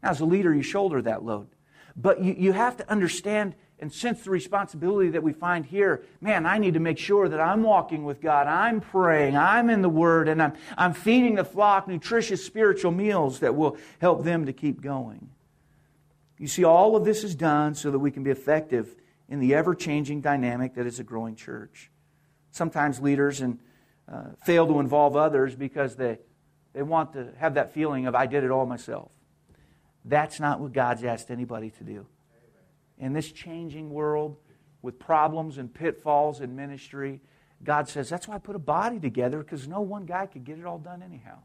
Now, 0.00 0.10
as 0.10 0.20
a 0.20 0.24
leader, 0.24 0.54
you 0.54 0.62
shoulder 0.62 1.02
that 1.02 1.24
load. 1.24 1.48
But 1.96 2.22
you, 2.22 2.34
you 2.38 2.52
have 2.52 2.76
to 2.78 2.90
understand 2.90 3.54
and 3.82 3.92
sense 3.92 4.22
the 4.22 4.30
responsibility 4.30 5.10
that 5.10 5.24
we 5.24 5.32
find 5.32 5.66
here. 5.66 6.04
Man, 6.20 6.46
I 6.46 6.58
need 6.58 6.74
to 6.74 6.80
make 6.80 6.98
sure 6.98 7.28
that 7.28 7.40
I'm 7.40 7.64
walking 7.64 8.04
with 8.04 8.20
God. 8.20 8.46
I'm 8.46 8.80
praying. 8.80 9.36
I'm 9.36 9.68
in 9.70 9.82
the 9.82 9.88
Word. 9.88 10.28
And 10.28 10.40
I'm, 10.40 10.52
I'm 10.78 10.94
feeding 10.94 11.34
the 11.34 11.44
flock 11.44 11.88
nutritious 11.88 12.46
spiritual 12.46 12.92
meals 12.92 13.40
that 13.40 13.56
will 13.56 13.76
help 14.00 14.22
them 14.22 14.46
to 14.46 14.52
keep 14.52 14.80
going. 14.80 15.30
You 16.38 16.46
see, 16.46 16.62
all 16.62 16.94
of 16.94 17.04
this 17.04 17.24
is 17.24 17.34
done 17.34 17.74
so 17.74 17.90
that 17.90 17.98
we 17.98 18.12
can 18.12 18.22
be 18.22 18.30
effective 18.30 18.94
in 19.28 19.40
the 19.40 19.54
ever 19.54 19.74
changing 19.74 20.20
dynamic 20.20 20.76
that 20.76 20.86
is 20.86 21.00
a 21.00 21.04
growing 21.04 21.34
church. 21.34 21.90
Sometimes 22.52 23.00
leaders 23.00 23.40
and, 23.40 23.58
uh, 24.10 24.26
fail 24.44 24.66
to 24.68 24.78
involve 24.78 25.16
others 25.16 25.56
because 25.56 25.96
they, 25.96 26.18
they 26.72 26.82
want 26.82 27.14
to 27.14 27.32
have 27.38 27.54
that 27.54 27.72
feeling 27.74 28.06
of, 28.06 28.14
I 28.14 28.26
did 28.26 28.44
it 28.44 28.50
all 28.50 28.66
myself. 28.66 29.10
That's 30.04 30.40
not 30.40 30.60
what 30.60 30.72
God's 30.72 31.04
asked 31.04 31.30
anybody 31.30 31.70
to 31.70 31.84
do. 31.84 32.06
In 32.98 33.12
this 33.12 33.30
changing 33.30 33.90
world 33.90 34.36
with 34.80 34.98
problems 34.98 35.58
and 35.58 35.72
pitfalls 35.72 36.40
in 36.40 36.56
ministry, 36.56 37.20
God 37.62 37.88
says, 37.88 38.08
That's 38.08 38.26
why 38.26 38.34
I 38.34 38.38
put 38.38 38.56
a 38.56 38.60
body 38.60 38.98
together 38.98 39.38
because 39.38 39.68
no 39.68 39.80
one 39.80 40.04
guy 40.04 40.26
could 40.26 40.44
get 40.44 40.58
it 40.58 40.64
all 40.64 40.78
done 40.78 41.02
anyhow. 41.02 41.38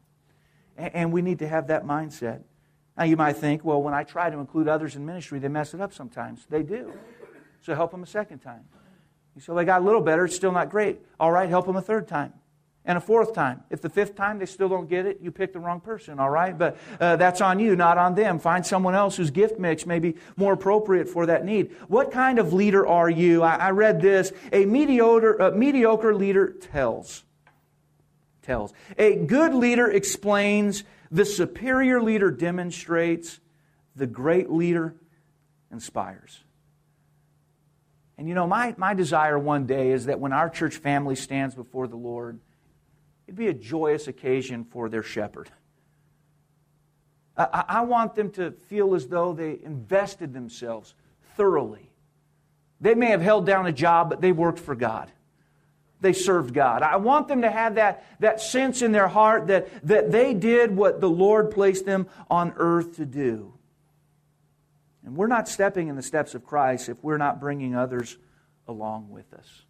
And, 0.76 1.12
we 1.12 1.22
need 1.22 1.40
to 1.40 1.48
have 1.48 1.66
that 1.68 1.84
mindset. 1.84 2.42
Now, 2.96 3.02
you 3.02 3.16
might 3.16 3.36
think, 3.36 3.64
well, 3.64 3.82
when 3.82 3.94
I 3.94 4.04
try 4.04 4.30
to 4.30 4.38
include 4.38 4.68
others 4.68 4.94
in 4.94 5.04
ministry, 5.04 5.40
they 5.40 5.48
mess 5.48 5.74
it 5.74 5.80
up 5.80 5.92
sometimes. 5.92 6.46
They 6.48 6.62
do. 6.62 6.92
So 7.62 7.74
help 7.74 7.90
them 7.90 8.04
a 8.04 8.06
second 8.06 8.38
time. 8.38 8.64
You 9.34 9.40
say, 9.40 9.46
well, 9.48 9.56
they 9.56 9.64
got 9.64 9.82
a 9.82 9.84
little 9.84 10.00
better, 10.00 10.24
it's 10.24 10.36
still 10.36 10.52
not 10.52 10.70
great. 10.70 11.00
All 11.18 11.32
right, 11.32 11.48
help 11.48 11.66
them 11.66 11.74
a 11.74 11.82
third 11.82 12.06
time 12.06 12.32
and 12.88 12.96
a 12.96 13.00
fourth 13.02 13.34
time. 13.34 13.62
If 13.68 13.82
the 13.82 13.90
fifth 13.90 14.16
time 14.16 14.38
they 14.38 14.46
still 14.46 14.70
don't 14.70 14.88
get 14.88 15.04
it, 15.04 15.18
you 15.20 15.30
picked 15.30 15.52
the 15.52 15.60
wrong 15.60 15.78
person, 15.78 16.18
all 16.18 16.30
right? 16.30 16.56
But 16.56 16.78
uh, 16.98 17.16
that's 17.16 17.42
on 17.42 17.60
you, 17.60 17.76
not 17.76 17.98
on 17.98 18.14
them. 18.14 18.38
Find 18.38 18.64
someone 18.64 18.94
else 18.94 19.14
whose 19.14 19.30
gift 19.30 19.58
mix 19.58 19.84
may 19.84 19.98
be 19.98 20.16
more 20.36 20.54
appropriate 20.54 21.06
for 21.06 21.26
that 21.26 21.44
need. 21.44 21.70
What 21.88 22.10
kind 22.10 22.38
of 22.38 22.54
leader 22.54 22.86
are 22.86 23.10
you? 23.10 23.42
I, 23.42 23.56
I 23.56 23.70
read 23.72 24.00
this. 24.00 24.32
A 24.52 24.64
mediocre, 24.64 25.34
a 25.34 25.52
mediocre 25.52 26.14
leader 26.14 26.48
tells. 26.48 27.24
Tells. 28.40 28.72
A 28.96 29.16
good 29.16 29.52
leader 29.52 29.90
explains. 29.90 30.82
The 31.10 31.26
superior 31.26 32.00
leader 32.00 32.30
demonstrates. 32.30 33.38
The 33.96 34.06
great 34.06 34.50
leader 34.50 34.94
inspires. 35.70 36.42
And 38.16 38.26
you 38.26 38.34
know, 38.34 38.46
my, 38.46 38.74
my 38.78 38.94
desire 38.94 39.38
one 39.38 39.66
day 39.66 39.90
is 39.90 40.06
that 40.06 40.20
when 40.20 40.32
our 40.32 40.48
church 40.48 40.76
family 40.76 41.16
stands 41.16 41.54
before 41.54 41.86
the 41.86 41.96
Lord, 41.96 42.40
It'd 43.28 43.36
be 43.36 43.48
a 43.48 43.54
joyous 43.54 44.08
occasion 44.08 44.64
for 44.64 44.88
their 44.88 45.02
shepherd. 45.02 45.50
I, 47.36 47.64
I 47.68 47.80
want 47.82 48.14
them 48.14 48.30
to 48.32 48.52
feel 48.52 48.94
as 48.94 49.06
though 49.06 49.34
they 49.34 49.58
invested 49.62 50.32
themselves 50.32 50.94
thoroughly. 51.36 51.90
They 52.80 52.94
may 52.94 53.08
have 53.08 53.20
held 53.20 53.44
down 53.44 53.66
a 53.66 53.72
job, 53.72 54.08
but 54.08 54.22
they 54.22 54.32
worked 54.32 54.58
for 54.58 54.74
God. 54.74 55.12
They 56.00 56.14
served 56.14 56.54
God. 56.54 56.80
I 56.80 56.96
want 56.96 57.28
them 57.28 57.42
to 57.42 57.50
have 57.50 57.74
that, 57.74 58.06
that 58.20 58.40
sense 58.40 58.80
in 58.80 58.92
their 58.92 59.08
heart 59.08 59.48
that, 59.48 59.68
that 59.86 60.10
they 60.10 60.32
did 60.32 60.74
what 60.74 61.02
the 61.02 61.10
Lord 61.10 61.50
placed 61.50 61.84
them 61.84 62.06
on 62.30 62.54
earth 62.56 62.96
to 62.96 63.04
do. 63.04 63.52
And 65.04 65.16
we're 65.16 65.26
not 65.26 65.48
stepping 65.48 65.88
in 65.88 65.96
the 65.96 66.02
steps 66.02 66.34
of 66.34 66.46
Christ 66.46 66.88
if 66.88 66.96
we're 67.04 67.18
not 67.18 67.40
bringing 67.40 67.76
others 67.76 68.16
along 68.66 69.10
with 69.10 69.34
us. 69.34 69.64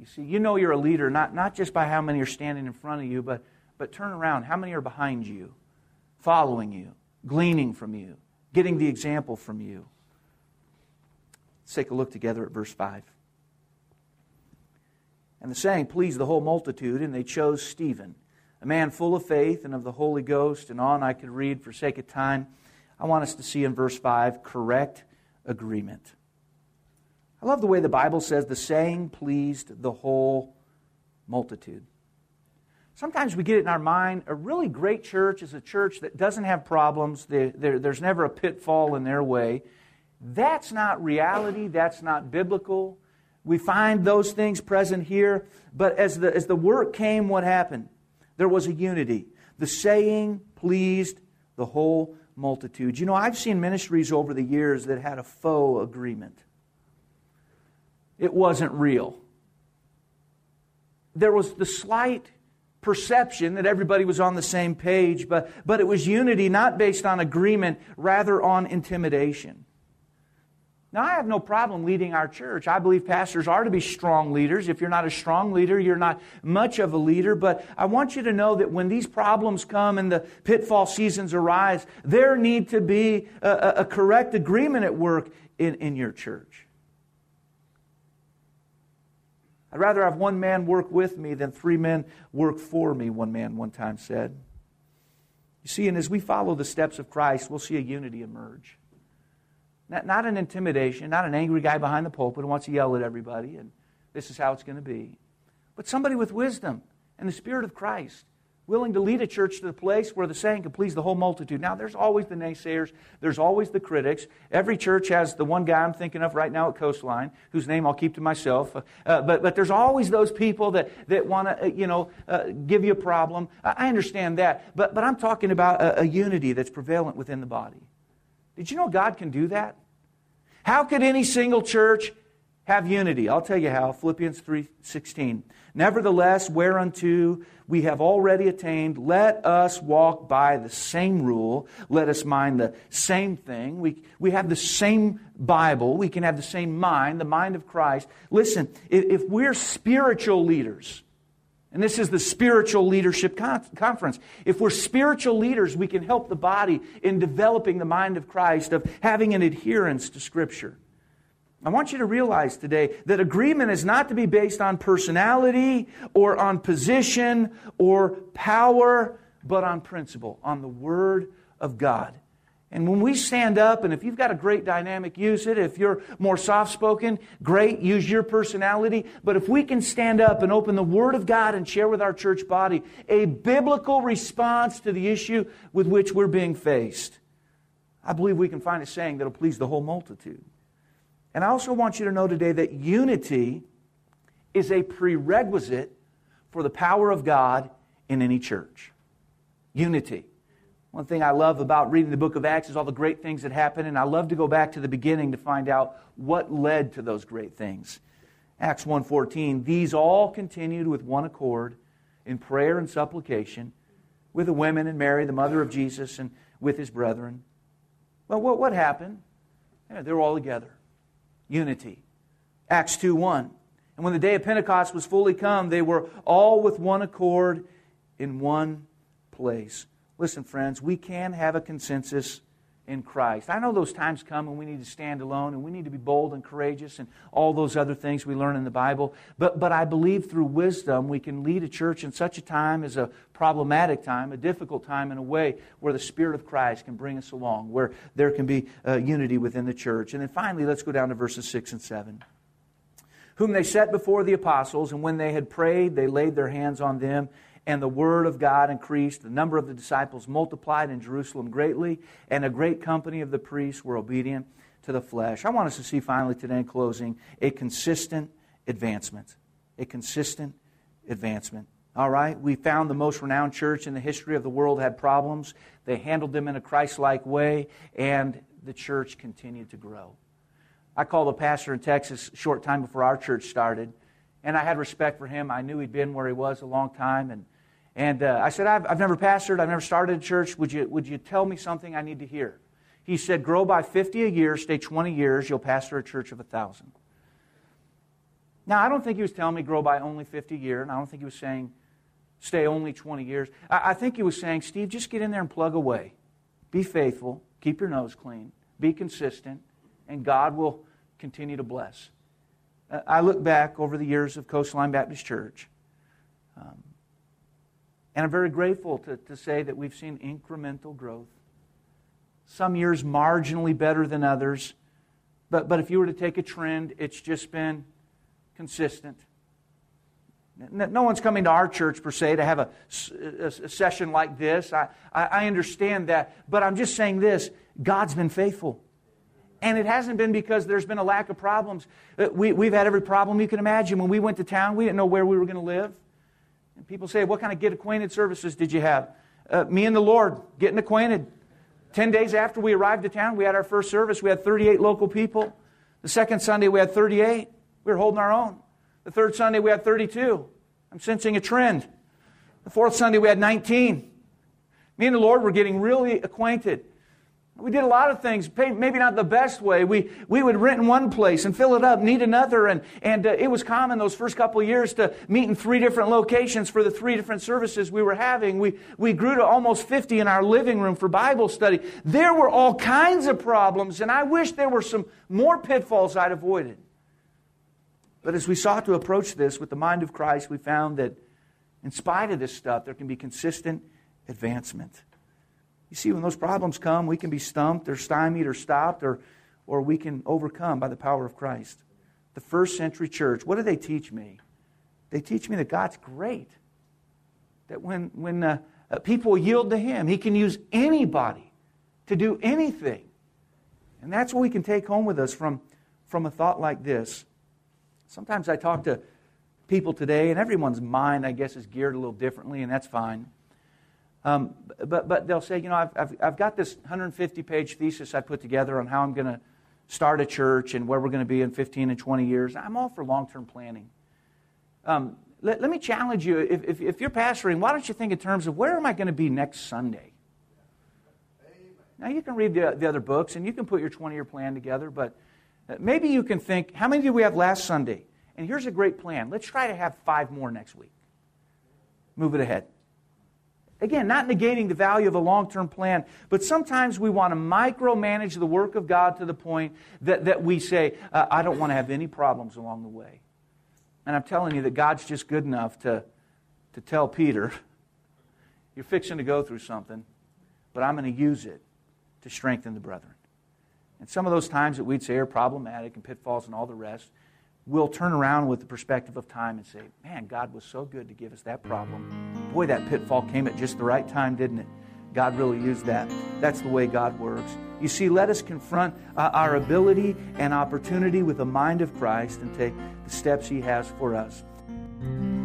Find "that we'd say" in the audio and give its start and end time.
474.78-475.16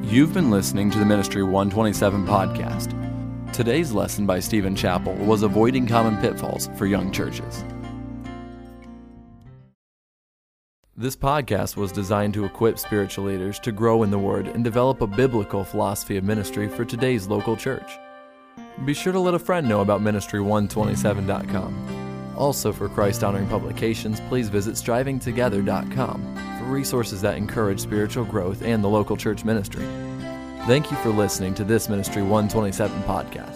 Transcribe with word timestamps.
You've 0.04 0.34
been 0.34 0.52
listening 0.52 0.92
to 0.92 1.00
the 1.00 1.06
Ministry 1.06 1.44
127 1.44 2.26
podcast. 2.26 3.54
Today's 3.54 3.92
lesson 3.92 4.26
by 4.26 4.40
Stephen 4.40 4.76
Chappell 4.76 5.16
was 5.16 5.42
Avoiding 5.42 5.88
Common 5.88 6.18
Pitfalls 6.18 6.70
for 6.78 6.86
Young 6.86 7.12
Churches. 7.12 7.64
This 10.98 11.18
podcast 11.18 11.76
was 11.76 11.92
designed 11.92 12.34
to 12.36 12.46
equip 12.46 12.80
spiritual 12.80 13.26
leaders 13.26 13.60
to 13.60 13.74
grow 13.74 14.04
in 14.04 14.12
the 14.12 14.18
Word 14.18 14.48
and 14.48 14.64
develop 14.64 15.02
a 15.02 15.08
biblical 15.08 15.66
philosophy 15.66 16.16
of 16.16 16.24
ministry 16.24 16.70
for 16.70 16.86
today's 16.86 17.28
local 17.28 17.58
church. 17.58 18.00
Be 18.86 18.94
sure 18.94 19.12
to 19.12 19.20
let 19.20 19.34
a 19.34 19.40
friend 19.40 19.68
know 19.68 19.82
about 19.82 20.00
Ministry127.com. 20.00 22.36
Also, 22.38 22.72
for 22.72 22.88
Christ 22.88 23.26
honoring 23.26 23.50
publications, 23.50 24.22
please 24.30 24.48
visit 24.48 24.76
strivingtogether.com 24.76 26.60
for 26.60 26.66
resources 26.66 27.22
that 27.24 27.36
encourage 27.36 27.82
spiritual 27.82 28.24
growth 28.24 28.62
and 28.62 28.82
the 28.82 28.88
local 28.88 29.18
church 29.18 29.44
ministry. 29.44 29.84
Thank 30.66 30.92
you 30.92 30.98
for 30.98 31.10
listening 31.10 31.56
to 31.56 31.66
this 31.66 31.90
Ministry 31.90 32.22
127 32.22 33.04
podcast. 33.04 33.55